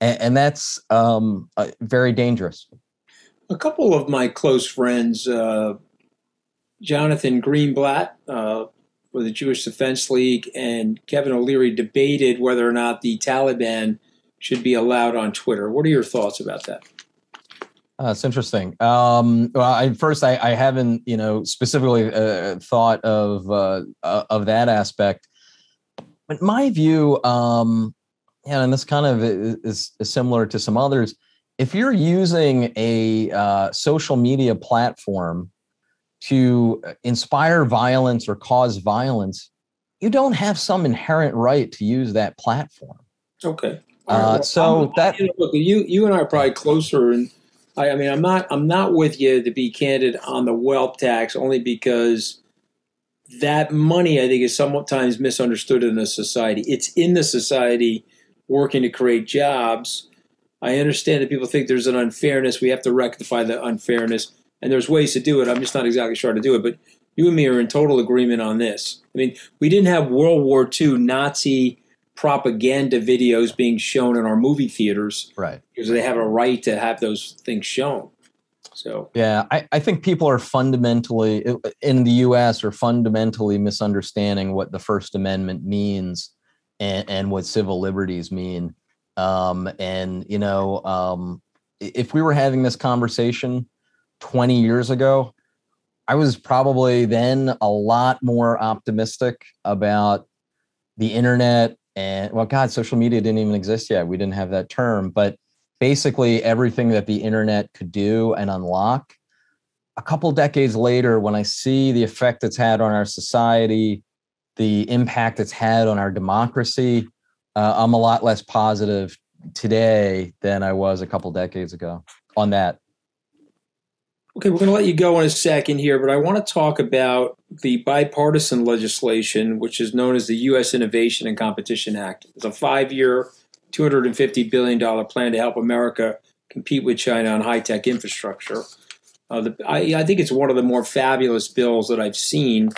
and, 0.00 0.20
and 0.20 0.36
that's 0.36 0.80
um, 0.90 1.50
uh, 1.56 1.68
very 1.80 2.12
dangerous. 2.12 2.66
A 3.48 3.56
couple 3.56 3.94
of 3.94 4.08
my 4.08 4.28
close 4.28 4.66
friends, 4.66 5.28
uh, 5.28 5.74
Jonathan 6.82 7.40
Greenblatt, 7.40 8.10
uh, 8.28 8.66
for 9.12 9.22
the 9.22 9.30
Jewish 9.30 9.64
Defense 9.64 10.10
League 10.10 10.50
and 10.54 11.00
Kevin 11.06 11.32
O'Leary 11.32 11.74
debated 11.74 12.38
whether 12.38 12.68
or 12.68 12.72
not 12.72 13.00
the 13.00 13.16
Taliban 13.16 13.98
should 14.38 14.62
be 14.62 14.74
allowed 14.74 15.16
on 15.16 15.32
Twitter. 15.32 15.70
What 15.70 15.86
are 15.86 15.88
your 15.88 16.04
thoughts 16.04 16.38
about 16.38 16.64
that? 16.64 16.82
Uh, 17.98 18.10
it's 18.10 18.24
interesting. 18.24 18.76
Um, 18.80 19.50
well, 19.54 19.72
I, 19.72 19.92
first, 19.94 20.22
I, 20.22 20.36
I, 20.36 20.50
haven't, 20.50 21.02
you 21.06 21.16
know, 21.16 21.44
specifically 21.44 22.12
uh, 22.12 22.58
thought 22.58 23.00
of 23.02 23.50
uh, 23.50 23.82
uh 24.02 24.24
of 24.28 24.46
that 24.46 24.68
aspect. 24.68 25.26
But 26.28 26.42
my 26.42 26.68
view, 26.70 27.22
um, 27.24 27.94
yeah, 28.44 28.62
and 28.62 28.72
this 28.72 28.84
kind 28.84 29.06
of 29.06 29.22
is, 29.22 29.92
is, 29.98 30.10
similar 30.10 30.44
to 30.46 30.58
some 30.58 30.76
others. 30.76 31.14
If 31.56 31.74
you're 31.74 31.92
using 31.92 32.72
a 32.76 33.30
uh, 33.30 33.72
social 33.72 34.16
media 34.16 34.54
platform 34.54 35.50
to 36.22 36.82
inspire 37.02 37.64
violence 37.64 38.28
or 38.28 38.36
cause 38.36 38.76
violence, 38.76 39.50
you 40.00 40.10
don't 40.10 40.34
have 40.34 40.58
some 40.58 40.84
inherent 40.84 41.34
right 41.34 41.72
to 41.72 41.84
use 41.84 42.12
that 42.12 42.36
platform. 42.36 42.98
Okay. 43.42 43.80
Uh, 44.08 44.40
so 44.42 44.84
I'm, 44.84 44.92
that 44.96 45.18
you, 45.18 45.26
know, 45.26 45.32
look, 45.38 45.54
you 45.54 45.84
you 45.88 46.06
and 46.06 46.14
I 46.14 46.18
are 46.18 46.26
probably 46.26 46.52
closer, 46.52 47.10
and 47.10 47.30
I, 47.76 47.90
I 47.90 47.96
mean 47.96 48.10
I'm 48.10 48.20
not 48.20 48.46
I'm 48.50 48.66
not 48.66 48.94
with 48.94 49.20
you 49.20 49.42
to 49.42 49.50
be 49.50 49.70
candid 49.70 50.16
on 50.26 50.44
the 50.44 50.54
wealth 50.54 50.98
tax 50.98 51.36
only 51.36 51.58
because 51.58 52.40
that 53.40 53.72
money 53.72 54.20
I 54.20 54.28
think 54.28 54.42
is 54.42 54.56
sometimes 54.56 55.18
misunderstood 55.18 55.82
in 55.82 55.96
the 55.96 56.06
society. 56.06 56.62
It's 56.66 56.92
in 56.92 57.14
the 57.14 57.24
society 57.24 58.04
working 58.48 58.82
to 58.82 58.88
create 58.88 59.26
jobs. 59.26 60.08
I 60.62 60.78
understand 60.78 61.22
that 61.22 61.28
people 61.28 61.46
think 61.46 61.68
there's 61.68 61.86
an 61.86 61.96
unfairness. 61.96 62.60
We 62.60 62.68
have 62.70 62.82
to 62.82 62.92
rectify 62.92 63.42
the 63.42 63.62
unfairness 63.62 64.32
and 64.62 64.72
there's 64.72 64.88
ways 64.88 65.12
to 65.12 65.20
do 65.20 65.40
it. 65.40 65.48
I'm 65.48 65.60
just 65.60 65.74
not 65.74 65.86
exactly 65.86 66.14
sure 66.14 66.30
how 66.30 66.34
to 66.34 66.40
do 66.40 66.54
it. 66.54 66.62
But 66.62 66.78
you 67.16 67.26
and 67.26 67.36
me 67.36 67.46
are 67.46 67.60
in 67.60 67.68
total 67.68 67.98
agreement 67.98 68.42
on 68.42 68.58
this. 68.58 69.02
I 69.14 69.18
mean, 69.18 69.36
we 69.60 69.68
didn't 69.68 69.86
have 69.86 70.08
World 70.08 70.44
War 70.44 70.68
II 70.80 70.98
Nazi 70.98 71.78
propaganda 72.16 73.00
videos 73.00 73.54
being 73.54 73.78
shown 73.78 74.16
in 74.16 74.24
our 74.24 74.36
movie 74.36 74.68
theaters, 74.68 75.32
right? 75.36 75.60
Because 75.74 75.88
they 75.88 76.00
have 76.00 76.16
a 76.16 76.26
right 76.26 76.62
to 76.64 76.78
have 76.78 77.00
those 77.00 77.36
things 77.44 77.66
shown. 77.66 78.10
So 78.74 79.10
yeah, 79.14 79.44
I, 79.50 79.66
I 79.72 79.78
think 79.78 80.02
people 80.02 80.28
are 80.28 80.38
fundamentally 80.38 81.46
in 81.80 82.04
the 82.04 82.10
U.S. 82.10 82.64
are 82.64 82.72
fundamentally 82.72 83.58
misunderstanding 83.58 84.52
what 84.52 84.72
the 84.72 84.78
First 84.78 85.14
Amendment 85.14 85.64
means 85.64 86.30
and, 86.80 87.08
and 87.08 87.30
what 87.30 87.46
civil 87.46 87.80
liberties 87.80 88.32
mean. 88.32 88.74
Um, 89.16 89.70
and 89.78 90.26
you 90.28 90.38
know, 90.38 90.82
um, 90.84 91.40
if 91.80 92.12
we 92.12 92.20
were 92.20 92.34
having 92.34 92.62
this 92.62 92.76
conversation 92.76 93.68
20 94.20 94.60
years 94.60 94.90
ago, 94.90 95.34
I 96.08 96.14
was 96.14 96.36
probably 96.36 97.04
then 97.04 97.56
a 97.60 97.68
lot 97.68 98.22
more 98.22 98.60
optimistic 98.62 99.44
about 99.64 100.28
the 100.96 101.08
internet 101.08 101.76
and 101.96 102.32
well 102.32 102.46
god 102.46 102.70
social 102.70 102.96
media 102.98 103.20
didn't 103.20 103.38
even 103.38 103.54
exist 103.54 103.90
yet. 103.90 104.06
We 104.06 104.16
didn't 104.16 104.34
have 104.34 104.50
that 104.50 104.68
term. 104.68 105.10
But 105.10 105.36
basically 105.80 106.42
everything 106.42 106.90
that 106.90 107.06
the 107.06 107.16
internet 107.16 107.72
could 107.74 107.92
do 107.92 108.34
and 108.34 108.50
unlock 108.50 109.14
a 109.96 110.02
couple 110.02 110.30
decades 110.32 110.74
later 110.74 111.20
when 111.20 111.34
i 111.34 111.42
see 111.42 111.92
the 111.92 112.02
effect 112.02 112.44
it's 112.44 112.56
had 112.56 112.80
on 112.80 112.92
our 112.92 113.04
society 113.04 114.02
the 114.56 114.88
impact 114.90 115.38
it's 115.38 115.52
had 115.52 115.86
on 115.86 115.98
our 115.98 116.10
democracy 116.10 117.06
uh, 117.56 117.74
i'm 117.76 117.92
a 117.92 117.98
lot 117.98 118.24
less 118.24 118.42
positive 118.42 119.16
today 119.54 120.32
than 120.40 120.62
i 120.62 120.72
was 120.72 121.02
a 121.02 121.06
couple 121.06 121.30
decades 121.30 121.72
ago 121.72 122.02
on 122.36 122.50
that 122.50 122.78
Okay, 124.36 124.50
we're 124.50 124.58
going 124.58 124.68
to 124.68 124.74
let 124.74 124.84
you 124.84 124.92
go 124.92 125.18
in 125.18 125.24
a 125.24 125.30
second 125.30 125.78
here, 125.78 125.98
but 125.98 126.10
I 126.10 126.16
want 126.16 126.46
to 126.46 126.52
talk 126.52 126.78
about 126.78 127.38
the 127.62 127.78
bipartisan 127.78 128.66
legislation, 128.66 129.58
which 129.58 129.80
is 129.80 129.94
known 129.94 130.14
as 130.14 130.26
the 130.26 130.36
U.S. 130.36 130.74
Innovation 130.74 131.26
and 131.26 131.38
Competition 131.38 131.96
Act. 131.96 132.26
It's 132.36 132.44
a 132.44 132.52
five 132.52 132.92
year, 132.92 133.30
$250 133.72 134.50
billion 134.50 135.06
plan 135.06 135.32
to 135.32 135.38
help 135.38 135.56
America 135.56 136.18
compete 136.50 136.84
with 136.84 136.98
China 136.98 137.30
on 137.30 137.40
high 137.40 137.60
tech 137.60 137.86
infrastructure. 137.86 138.64
Uh, 139.30 139.40
the, 139.40 139.56
I, 139.66 139.94
I, 139.94 140.04
think 140.04 140.20
it's 140.20 140.30
one 140.30 140.50
of 140.50 140.56
the 140.56 140.62
more 140.62 140.84
fabulous 140.84 141.48
bills 141.48 141.88
that 141.88 141.98
I've 141.98 142.16
seen 142.16 142.72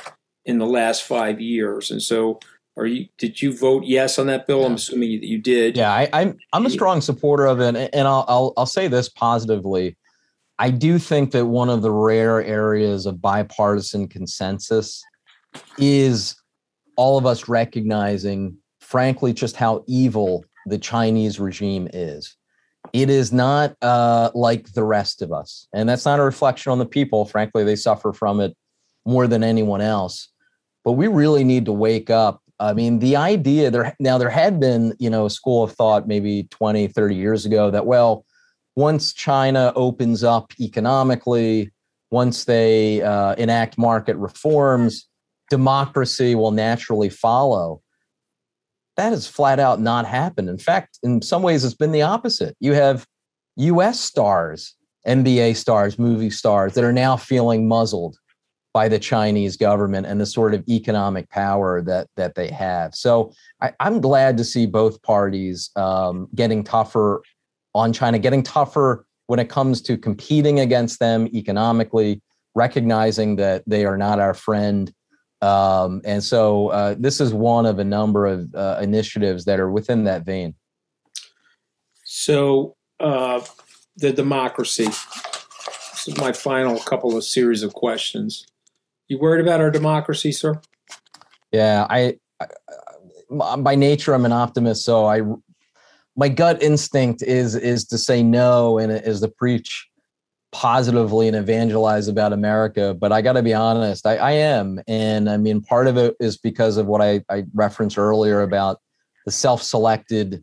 in 0.45 0.59
the 0.59 0.67
last 0.67 1.03
five 1.03 1.41
years. 1.41 1.91
And 1.91 2.01
so, 2.01 2.39
are 2.77 2.87
you? 2.87 3.09
Did 3.19 3.43
you 3.43 3.53
vote 3.53 3.83
yes 3.85 4.17
on 4.21 4.29
that 4.29 4.47
bill? 4.47 4.65
I'm 4.65 4.75
assuming 4.75 5.21
that 5.21 5.27
you 5.27 5.39
did. 5.39 5.77
Yeah, 5.77 5.93
I, 5.93 6.05
am 6.05 6.11
I'm, 6.13 6.39
I'm 6.53 6.67
a 6.67 6.71
strong 6.71 7.01
supporter 7.01 7.47
of 7.47 7.61
it, 7.61 7.75
and 7.93 8.07
I'll, 8.07 8.25
I'll 8.29 8.53
I'll 8.57 8.67
say 8.67 8.87
this 8.87 9.09
positively. 9.09 9.97
I 10.59 10.71
do 10.71 10.99
think 10.99 11.31
that 11.33 11.47
one 11.47 11.69
of 11.69 11.83
the 11.83 11.91
rare 11.91 12.43
areas 12.43 13.07
of 13.07 13.23
bipartisan 13.23 14.09
consensus 14.09 15.03
is 15.79 16.35
all 16.97 17.17
of 17.17 17.27
us 17.27 17.49
recognizing, 17.49 18.57
frankly, 18.81 19.33
just 19.33 19.55
how 19.55 19.85
evil 19.87 20.45
the 20.67 20.79
Chinese 20.79 21.39
regime 21.39 21.89
is. 21.93 22.37
It 22.93 23.09
is 23.09 23.33
not 23.33 23.77
uh, 23.83 24.31
like 24.35 24.73
the 24.73 24.83
rest 24.83 25.23
of 25.23 25.33
us. 25.33 25.69
And 25.73 25.89
that's 25.89 26.05
not 26.05 26.19
a 26.19 26.25
reflection 26.25 26.73
on 26.73 26.79
the 26.79 26.87
people. 26.87 27.25
Frankly, 27.25 27.63
they 27.63 27.77
suffer 27.77 28.13
from 28.13 28.41
it 28.41 28.57
more 29.07 29.27
than 29.27 29.45
anyone 29.45 29.81
else. 29.81 30.29
But 30.85 30.93
we 30.93 31.07
really 31.07 31.45
need 31.45 31.67
to 31.67 31.73
wake 31.73 32.11
up. 32.11 32.43
I 32.59 32.73
mean, 32.73 32.99
the 32.99 33.15
idea 33.15 33.71
there 33.71 33.95
now, 34.01 34.19
there 34.19 34.31
had 34.31 34.59
been, 34.59 34.95
you 34.99 35.11
know, 35.11 35.27
a 35.27 35.31
school 35.31 35.63
of 35.63 35.73
thought 35.73 36.09
maybe 36.09 36.45
20, 36.51 36.89
30 36.89 37.15
years 37.15 37.47
ago 37.47 37.71
that, 37.71 37.87
well, 37.87 38.25
once 38.79 39.13
China 39.13 39.73
opens 39.75 40.23
up 40.23 40.53
economically, 40.61 41.69
once 42.13 42.45
they 42.45 43.03
uh, 43.03 43.35
enact 43.35 43.77
market 43.77 44.17
reforms, 44.19 45.09
democracy 45.51 46.37
will 46.37 46.53
naturally 46.53 47.09
follow. 47.09 47.83
That 48.97 49.11
has 49.11 49.27
flat 49.27 49.59
out 49.59 49.81
not 49.81 50.07
happened. 50.07 50.49
In 50.49 50.59
fact, 50.59 51.01
in 51.03 51.21
some 51.23 51.43
ways, 51.43 51.65
it's 51.65 51.75
been 51.75 51.91
the 51.91 52.03
opposite. 52.03 52.57
You 52.61 52.73
have 52.75 53.05
US 53.57 53.99
stars, 53.99 54.77
NBA 55.09 55.57
stars, 55.57 55.99
movie 55.99 56.31
stars 56.31 56.75
that 56.75 56.85
are 56.85 56.93
now 56.93 57.17
feeling 57.17 57.67
muzzled 57.67 58.17
by 58.73 58.87
the 58.87 59.01
Chinese 59.01 59.57
government 59.57 60.07
and 60.07 60.21
the 60.21 60.27
sort 60.27 60.55
of 60.55 60.63
economic 60.69 61.29
power 61.31 61.83
that 61.83 62.07
that 62.17 62.37
they 62.37 62.49
have. 62.53 62.95
So 62.95 63.33
I, 63.61 63.73
am 63.81 64.01
glad 64.01 64.37
to 64.37 64.45
see 64.45 64.67
both 64.67 65.03
parties 65.03 65.71
um, 65.75 66.29
getting 66.37 66.63
tougher 66.63 67.23
on 67.75 67.93
China, 67.93 68.19
getting 68.19 68.43
tougher 68.43 69.07
when 69.27 69.39
it 69.39 69.49
comes 69.49 69.83
to 69.83 69.97
competing 69.97 70.61
against 70.61 71.01
them 71.01 71.27
economically, 71.29 72.23
recognizing 72.55 73.37
that 73.37 73.63
they 73.67 73.85
are 73.85 73.97
not 73.97 74.19
our 74.19 74.35
friend 74.35 74.93
um, 75.41 76.01
and 76.05 76.23
so 76.23 76.69
uh, 76.69 76.95
this 76.99 77.21
is 77.21 77.33
one 77.33 77.67
of 77.67 77.79
a 77.79 77.85
number 77.85 78.27
of 78.27 78.53
uh, 78.55 78.79
initiatives 78.83 79.45
that 79.45 79.61
are 79.61 79.71
within 79.71 80.05
that 80.05 80.25
vein. 80.25 80.55
So 82.05 82.77
uh, 82.99 83.41
the 83.97 84.13
democracy. 84.13 84.87
This 84.87 86.09
is 86.09 86.19
my 86.19 86.33
final 86.33 86.79
couple 86.81 87.17
of 87.17 87.25
series 87.25 87.63
of 87.63 87.75
questions. 87.75 88.47
You 89.09 89.19
worried 89.19 89.41
about 89.41 89.61
our 89.61 89.71
democracy, 89.71 90.33
sir? 90.33 90.61
Yeah, 91.53 91.87
I, 91.89 92.19
I 92.41 92.47
by 93.31 93.75
nature 93.75 94.15
I'm 94.15 94.25
an 94.25 94.33
optimist, 94.33 94.85
so 94.85 95.07
I 95.07 95.21
my 96.19 96.29
gut 96.29 96.61
instinct 96.61 97.23
is 97.23 97.55
is 97.55 97.87
to 97.87 97.97
say 97.97 98.25
no 98.25 98.77
and 98.77 98.91
is 98.91 99.21
to 99.21 99.29
preach 99.29 99.89
positively 100.51 101.29
and 101.29 101.37
evangelize 101.37 102.09
about 102.09 102.33
America, 102.33 102.93
but 102.93 103.13
I 103.13 103.23
got 103.23 103.35
to 103.35 103.43
be 103.43 103.55
honest, 103.55 104.07
I, 104.07 104.17
I, 104.17 104.31
am. 104.33 104.81
And 104.89 105.29
I 105.29 105.37
mean, 105.37 105.61
part 105.61 105.87
of 105.87 105.97
it 105.97 106.17
is 106.21 106.39
because 106.39 106.79
of 106.79 106.87
what 106.87 107.03
I, 107.03 107.23
I 107.31 107.45
referenced 107.55 107.99
earlier 107.99 108.41
about 108.43 108.79
the 109.27 109.31
self 109.31 109.63
selected 109.63 110.43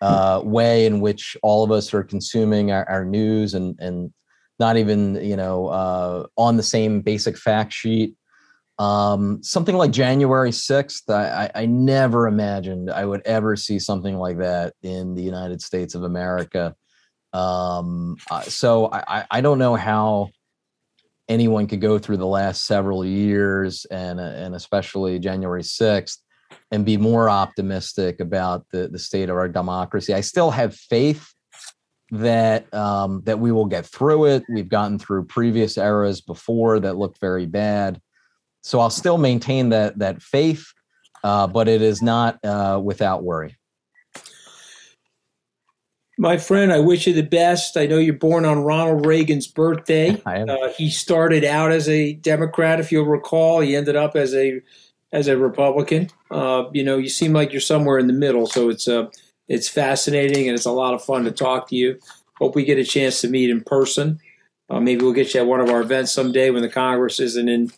uh, 0.00 0.40
way 0.44 0.86
in 0.86 1.00
which 1.00 1.36
all 1.42 1.62
of 1.62 1.70
us 1.70 1.92
are 1.92 2.02
consuming 2.02 2.72
our, 2.72 2.88
our 2.88 3.04
news 3.04 3.54
and, 3.54 3.78
and 3.78 4.12
not 4.58 4.76
even, 4.76 5.16
you 5.16 5.36
know, 5.36 5.68
uh, 5.68 6.26
on 6.36 6.56
the 6.56 6.62
same 6.62 7.02
basic 7.02 7.36
fact 7.36 7.72
sheet. 7.72 8.14
Um, 8.78 9.42
something 9.42 9.76
like 9.76 9.90
January 9.90 10.50
6th, 10.50 11.10
I, 11.10 11.50
I 11.54 11.66
never 11.66 12.28
imagined 12.28 12.90
I 12.90 13.04
would 13.04 13.22
ever 13.26 13.56
see 13.56 13.78
something 13.78 14.16
like 14.16 14.38
that 14.38 14.74
in 14.82 15.14
the 15.14 15.22
United 15.22 15.60
States 15.60 15.96
of 15.96 16.04
America. 16.04 16.76
Um, 17.32 18.16
so 18.44 18.88
I, 18.92 19.24
I 19.30 19.40
don't 19.40 19.58
know 19.58 19.74
how 19.74 20.30
anyone 21.28 21.66
could 21.66 21.80
go 21.80 21.98
through 21.98 22.16
the 22.16 22.26
last 22.26 22.64
several 22.64 23.04
years 23.04 23.84
and 23.90 24.18
uh, 24.18 24.22
and 24.22 24.54
especially 24.54 25.18
January 25.18 25.62
6th 25.62 26.18
and 26.70 26.84
be 26.84 26.96
more 26.96 27.28
optimistic 27.28 28.20
about 28.20 28.66
the, 28.70 28.88
the 28.88 28.98
state 28.98 29.28
of 29.28 29.36
our 29.36 29.48
democracy. 29.48 30.14
I 30.14 30.20
still 30.22 30.50
have 30.50 30.74
faith 30.74 31.32
that 32.10 32.72
um, 32.72 33.22
that 33.24 33.38
we 33.38 33.52
will 33.52 33.66
get 33.66 33.86
through 33.86 34.26
it. 34.26 34.44
We've 34.48 34.68
gotten 34.68 34.98
through 34.98 35.26
previous 35.26 35.76
eras 35.76 36.20
before 36.20 36.80
that 36.80 36.96
looked 36.96 37.20
very 37.20 37.46
bad, 37.46 38.00
so 38.62 38.80
I'll 38.80 38.90
still 38.90 39.18
maintain 39.18 39.70
that 39.70 39.98
that 39.98 40.22
faith, 40.22 40.72
uh, 41.24 41.46
but 41.46 41.68
it 41.68 41.82
is 41.82 42.02
not 42.02 42.38
uh, 42.44 42.80
without 42.82 43.22
worry. 43.22 43.56
My 46.20 46.36
friend, 46.36 46.72
I 46.72 46.80
wish 46.80 47.06
you 47.06 47.12
the 47.12 47.22
best. 47.22 47.76
I 47.76 47.86
know 47.86 47.98
you're 47.98 48.12
born 48.12 48.44
on 48.44 48.58
Ronald 48.58 49.06
Reagan's 49.06 49.46
birthday. 49.46 50.20
Uh, 50.48 50.68
he 50.72 50.88
started 50.90 51.44
out 51.44 51.72
as 51.72 51.88
a 51.88 52.14
Democrat, 52.14 52.80
if 52.80 52.90
you'll 52.90 53.04
recall. 53.04 53.60
He 53.60 53.76
ended 53.76 53.96
up 53.96 54.16
as 54.16 54.34
a 54.34 54.60
as 55.12 55.26
a 55.26 55.36
Republican. 55.36 56.10
Uh, 56.30 56.64
you 56.72 56.84
know, 56.84 56.96
you 56.96 57.08
seem 57.08 57.32
like 57.32 57.52
you're 57.52 57.60
somewhere 57.60 57.98
in 57.98 58.06
the 58.06 58.12
middle, 58.12 58.46
so 58.46 58.68
it's 58.68 58.88
uh, 58.88 59.08
it's 59.48 59.68
fascinating 59.68 60.48
and 60.48 60.54
it's 60.54 60.66
a 60.66 60.72
lot 60.72 60.94
of 60.94 61.02
fun 61.02 61.24
to 61.24 61.30
talk 61.30 61.68
to 61.68 61.76
you. 61.76 61.98
Hope 62.38 62.54
we 62.54 62.64
get 62.64 62.78
a 62.78 62.84
chance 62.84 63.20
to 63.22 63.28
meet 63.28 63.50
in 63.50 63.62
person. 63.62 64.20
Uh, 64.70 64.80
maybe 64.80 65.02
we'll 65.02 65.14
get 65.14 65.34
you 65.34 65.40
at 65.40 65.46
one 65.46 65.60
of 65.60 65.70
our 65.70 65.80
events 65.80 66.12
someday 66.12 66.50
when 66.50 66.62
the 66.62 66.68
Congress 66.68 67.20
isn't 67.20 67.48
in 67.48 67.70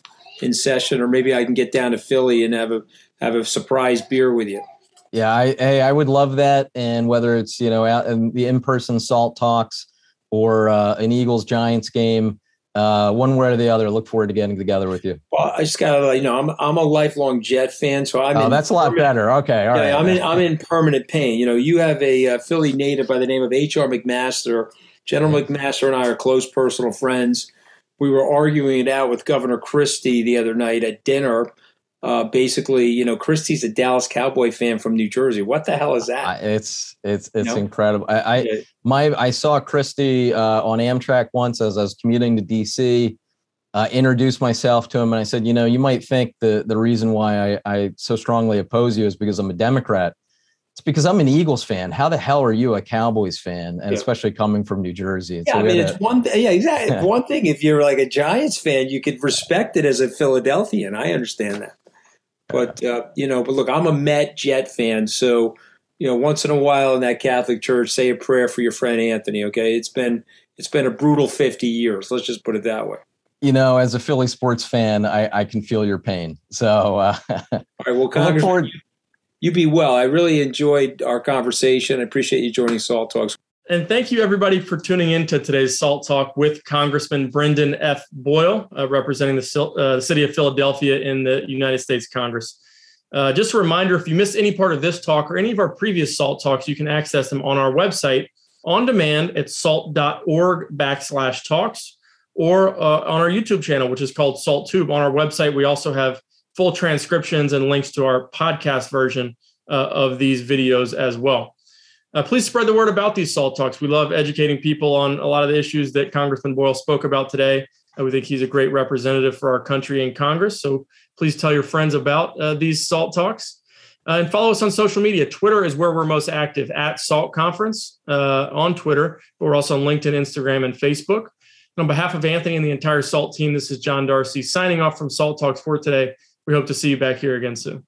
in 0.43 0.53
session, 0.53 1.01
or 1.01 1.07
maybe 1.07 1.33
I 1.33 1.43
can 1.43 1.53
get 1.53 1.71
down 1.71 1.91
to 1.91 1.97
Philly 1.97 2.43
and 2.43 2.53
have 2.53 2.71
a 2.71 2.81
have 3.19 3.35
a 3.35 3.45
surprise 3.45 4.01
beer 4.01 4.33
with 4.33 4.47
you. 4.47 4.63
Yeah, 5.11 5.33
I 5.33 5.55
hey, 5.57 5.81
I 5.81 5.91
would 5.91 6.09
love 6.09 6.37
that. 6.37 6.69
And 6.75 7.07
whether 7.07 7.35
it's 7.35 7.59
you 7.59 7.69
know 7.69 7.85
out 7.85 8.07
in 8.07 8.31
the 8.31 8.45
in-person 8.45 8.99
salt 8.99 9.35
talks 9.37 9.87
or 10.29 10.69
uh, 10.69 10.95
an 10.95 11.11
Eagles 11.11 11.43
Giants 11.43 11.89
game, 11.89 12.39
uh, 12.73 13.11
one 13.11 13.35
way 13.35 13.51
or 13.51 13.57
the 13.57 13.67
other, 13.67 13.89
look 13.89 14.07
forward 14.07 14.27
to 14.27 14.33
getting 14.33 14.57
together 14.57 14.87
with 14.87 15.03
you. 15.03 15.19
Well, 15.31 15.53
I 15.57 15.63
just 15.63 15.77
gotta, 15.77 16.15
you 16.15 16.21
know, 16.21 16.37
I'm 16.39 16.51
I'm 16.59 16.77
a 16.77 16.83
lifelong 16.83 17.41
Jet 17.41 17.73
fan, 17.73 18.05
so 18.05 18.23
I'm. 18.23 18.37
Oh, 18.37 18.49
that's 18.49 18.69
a 18.69 18.73
lot 18.73 18.95
better. 18.95 19.31
Okay, 19.31 19.67
all 19.67 19.75
yeah, 19.75 19.91
right. 19.91 19.99
I'm 19.99 20.07
in 20.07 20.21
I'm 20.21 20.39
in 20.39 20.57
permanent 20.57 21.07
pain. 21.07 21.37
You 21.37 21.45
know, 21.45 21.55
you 21.55 21.79
have 21.79 22.01
a, 22.01 22.25
a 22.25 22.35
uh, 22.35 22.37
Philly 22.39 22.71
native 22.71 23.07
by 23.07 23.17
the 23.17 23.27
name 23.27 23.43
of 23.43 23.51
H.R. 23.51 23.87
McMaster. 23.87 24.71
General 25.05 25.31
McMaster 25.31 25.87
and 25.87 25.95
I 25.95 26.07
are 26.07 26.15
close 26.15 26.49
personal 26.49 26.93
friends. 26.93 27.51
We 28.01 28.09
were 28.09 28.29
arguing 28.29 28.81
it 28.81 28.87
out 28.89 29.09
with 29.09 29.23
Governor 29.23 29.57
Christie 29.57 30.23
the 30.23 30.37
other 30.37 30.53
night 30.53 30.83
at 30.83 31.05
dinner 31.05 31.53
uh, 32.03 32.23
basically, 32.23 32.87
you 32.87 33.05
know, 33.05 33.15
Christie's 33.15 33.63
a 33.63 33.69
Dallas 33.69 34.07
Cowboy 34.07 34.51
fan 34.51 34.79
from 34.79 34.95
New 34.95 35.09
Jersey. 35.09 35.43
What 35.43 35.65
the 35.65 35.77
hell 35.77 35.93
is 35.93 36.07
that? 36.07 36.43
It's 36.43 36.95
it's 37.03 37.29
it's 37.35 37.49
you 37.49 37.55
know? 37.55 37.61
incredible. 37.61 38.05
I, 38.09 38.37
I 38.37 38.63
my 38.83 39.13
I 39.15 39.29
saw 39.29 39.59
Christie 39.59 40.33
uh, 40.33 40.63
on 40.63 40.79
Amtrak 40.79 41.29
once 41.33 41.61
as 41.61 41.77
I 41.77 41.83
was 41.83 41.93
commuting 41.93 42.35
to 42.37 42.43
DC. 42.43 43.17
Uh, 43.73 43.87
introduced 43.89 44.41
myself 44.41 44.89
to 44.89 44.99
him 44.99 45.13
and 45.13 45.19
I 45.19 45.23
said, 45.23 45.47
you 45.47 45.53
know, 45.53 45.65
you 45.65 45.79
might 45.79 46.03
think 46.03 46.35
the 46.41 46.63
the 46.65 46.75
reason 46.75 47.11
why 47.11 47.53
I, 47.53 47.59
I 47.65 47.91
so 47.95 48.15
strongly 48.15 48.57
oppose 48.57 48.97
you 48.97 49.05
is 49.05 49.15
because 49.15 49.39
I'm 49.39 49.49
a 49.49 49.53
Democrat. 49.53 50.13
It's 50.81 50.85
because 50.85 51.05
I'm 51.05 51.19
an 51.19 51.27
Eagles 51.27 51.63
fan. 51.63 51.91
How 51.91 52.09
the 52.09 52.17
hell 52.17 52.41
are 52.41 52.51
you 52.51 52.73
a 52.73 52.81
Cowboys 52.81 53.37
fan? 53.37 53.79
And 53.81 53.91
yeah. 53.91 53.97
especially 53.97 54.31
coming 54.31 54.63
from 54.63 54.81
New 54.81 54.93
Jersey. 54.93 55.43
yeah, 55.45 55.57
I 55.57 55.61
mean, 55.61 55.77
it's 55.77 55.91
a, 55.91 55.97
one. 55.97 56.23
Th- 56.23 56.35
yeah, 56.35 56.49
exactly. 56.49 56.97
one 57.07 57.23
thing. 57.25 57.45
If 57.45 57.63
you're 57.63 57.83
like 57.83 57.99
a 57.99 58.09
Giants 58.09 58.57
fan, 58.57 58.89
you 58.89 58.99
could 58.99 59.21
respect 59.21 59.77
it 59.77 59.85
as 59.85 59.99
a 59.99 60.09
Philadelphian. 60.09 60.95
I 60.95 61.13
understand 61.13 61.61
that. 61.61 61.77
But 62.47 62.83
uh, 62.83 63.03
you 63.15 63.27
know, 63.27 63.43
but 63.43 63.51
look, 63.51 63.69
I'm 63.69 63.85
a 63.85 63.93
Met 63.93 64.35
Jet 64.35 64.71
fan, 64.71 65.05
so 65.05 65.55
you 65.99 66.07
know, 66.07 66.15
once 66.15 66.43
in 66.45 66.49
a 66.49 66.57
while 66.57 66.95
in 66.95 67.01
that 67.01 67.19
Catholic 67.19 67.61
church, 67.61 67.91
say 67.91 68.09
a 68.09 68.15
prayer 68.15 68.47
for 68.47 68.61
your 68.61 68.71
friend 68.71 68.99
Anthony. 68.99 69.43
Okay, 69.43 69.75
it's 69.75 69.89
been 69.89 70.23
it's 70.57 70.67
been 70.67 70.87
a 70.87 70.91
brutal 70.91 71.27
50 71.27 71.67
years. 71.67 72.09
Let's 72.09 72.25
just 72.25 72.43
put 72.43 72.55
it 72.55 72.63
that 72.63 72.87
way. 72.87 72.97
You 73.39 73.51
know, 73.51 73.77
as 73.77 73.93
a 73.93 73.99
Philly 73.99 74.25
sports 74.25 74.65
fan, 74.65 75.05
I, 75.05 75.29
I 75.31 75.45
can 75.45 75.61
feel 75.61 75.85
your 75.85 75.99
pain. 75.99 76.39
So, 76.49 76.97
uh, 76.97 77.17
all 77.29 77.63
right, 77.85 77.95
well, 77.95 78.07
Congressman, 78.07 78.65
you, 78.65 78.71
you 79.41 79.51
be 79.51 79.65
well. 79.65 79.95
I 79.95 80.03
really 80.03 80.41
enjoyed 80.41 81.01
our 81.01 81.19
conversation. 81.19 81.99
I 81.99 82.03
appreciate 82.03 82.43
you 82.43 82.51
joining 82.51 82.79
Salt 82.79 83.11
Talks. 83.11 83.37
And 83.69 83.87
thank 83.87 84.11
you, 84.11 84.21
everybody, 84.21 84.59
for 84.59 84.77
tuning 84.77 85.11
in 85.11 85.25
to 85.27 85.39
today's 85.39 85.77
SALT 85.77 86.05
Talk 86.05 86.35
with 86.35 86.63
Congressman 86.65 87.29
Brendan 87.29 87.75
F. 87.75 88.05
Boyle, 88.11 88.67
uh, 88.77 88.87
representing 88.87 89.35
the, 89.35 89.63
uh, 89.77 89.99
city 89.99 90.23
of 90.23 90.33
Philadelphia 90.33 90.99
in 90.99 91.23
the 91.23 91.43
United 91.47 91.79
States 91.79 92.07
Congress. 92.07 92.59
Uh, 93.13 93.31
just 93.33 93.53
a 93.53 93.57
reminder 93.57 93.95
if 93.95 94.07
you 94.07 94.15
missed 94.15 94.35
any 94.35 94.51
part 94.51 94.73
of 94.73 94.81
this 94.81 95.03
talk 95.03 95.29
or 95.29 95.37
any 95.37 95.51
of 95.51 95.59
our 95.59 95.69
previous 95.69 96.17
SALT 96.17 96.41
Talks, 96.41 96.67
you 96.67 96.75
can 96.75 96.87
access 96.87 97.29
them 97.29 97.41
on 97.43 97.57
our 97.57 97.71
website 97.71 98.27
on 98.63 98.85
demand 98.85 99.37
at 99.37 99.49
salt.org 99.49 100.77
backslash 100.77 101.47
talks 101.47 101.97
or 102.35 102.69
uh, 102.79 103.01
on 103.01 103.21
our 103.21 103.29
YouTube 103.29 103.63
channel, 103.63 103.89
which 103.89 104.01
is 104.01 104.11
called 104.11 104.39
SALT 104.39 104.69
Tube. 104.69 104.91
On 104.91 105.01
our 105.01 105.11
website, 105.11 105.55
we 105.55 105.63
also 105.63 105.93
have 105.93 106.21
full 106.55 106.71
transcriptions 106.71 107.53
and 107.53 107.69
links 107.69 107.91
to 107.91 108.05
our 108.05 108.29
podcast 108.29 108.89
version 108.89 109.35
uh, 109.69 109.73
of 109.73 110.19
these 110.19 110.47
videos 110.47 110.93
as 110.93 111.17
well. 111.17 111.55
Uh, 112.13 112.21
please 112.21 112.45
spread 112.45 112.67
the 112.67 112.73
word 112.73 112.89
about 112.89 113.15
these 113.15 113.33
SALT 113.33 113.55
talks. 113.55 113.79
We 113.79 113.87
love 113.87 114.11
educating 114.11 114.57
people 114.57 114.93
on 114.93 115.19
a 115.19 115.25
lot 115.25 115.43
of 115.43 115.49
the 115.49 115.57
issues 115.57 115.93
that 115.93 116.11
Congressman 116.11 116.55
Boyle 116.55 116.73
spoke 116.73 117.05
about 117.05 117.29
today. 117.29 117.65
Uh, 117.97 118.03
we 118.03 118.11
think 118.11 118.25
he's 118.25 118.41
a 118.41 118.47
great 118.47 118.71
representative 118.71 119.37
for 119.37 119.51
our 119.51 119.61
country 119.61 120.05
in 120.05 120.13
Congress. 120.13 120.61
So 120.61 120.85
please 121.17 121.37
tell 121.37 121.53
your 121.53 121.63
friends 121.63 121.93
about 121.93 122.39
uh, 122.39 122.53
these 122.53 122.87
SALT 122.87 123.15
talks. 123.15 123.61
Uh, 124.07 124.13
and 124.13 124.31
follow 124.31 124.49
us 124.49 124.63
on 124.63 124.71
social 124.71 125.01
media. 125.01 125.29
Twitter 125.29 125.63
is 125.63 125.75
where 125.75 125.93
we're 125.93 126.05
most 126.05 126.27
active 126.27 126.71
at 126.71 126.99
SALT 126.99 127.33
Conference 127.33 127.99
uh, 128.07 128.49
on 128.51 128.73
Twitter, 128.73 129.21
but 129.39 129.45
we're 129.45 129.55
also 129.55 129.79
on 129.79 129.85
LinkedIn, 129.85 130.13
Instagram, 130.13 130.65
and 130.65 130.73
Facebook. 130.73 131.27
And 131.77 131.83
on 131.83 131.87
behalf 131.87 132.15
of 132.15 132.25
Anthony 132.25 132.55
and 132.55 132.65
the 132.65 132.71
entire 132.71 133.03
SALT 133.03 133.35
team, 133.35 133.53
this 133.53 133.69
is 133.69 133.79
John 133.79 134.07
Darcy 134.07 134.41
signing 134.41 134.81
off 134.81 134.97
from 134.97 135.09
SALT 135.09 135.39
Talks 135.39 135.61
for 135.61 135.77
today. 135.77 136.15
We 136.47 136.53
hope 136.53 136.67
to 136.67 136.73
see 136.73 136.89
you 136.89 136.97
back 136.97 137.17
here 137.17 137.35
again 137.35 137.55
soon. 137.55 137.85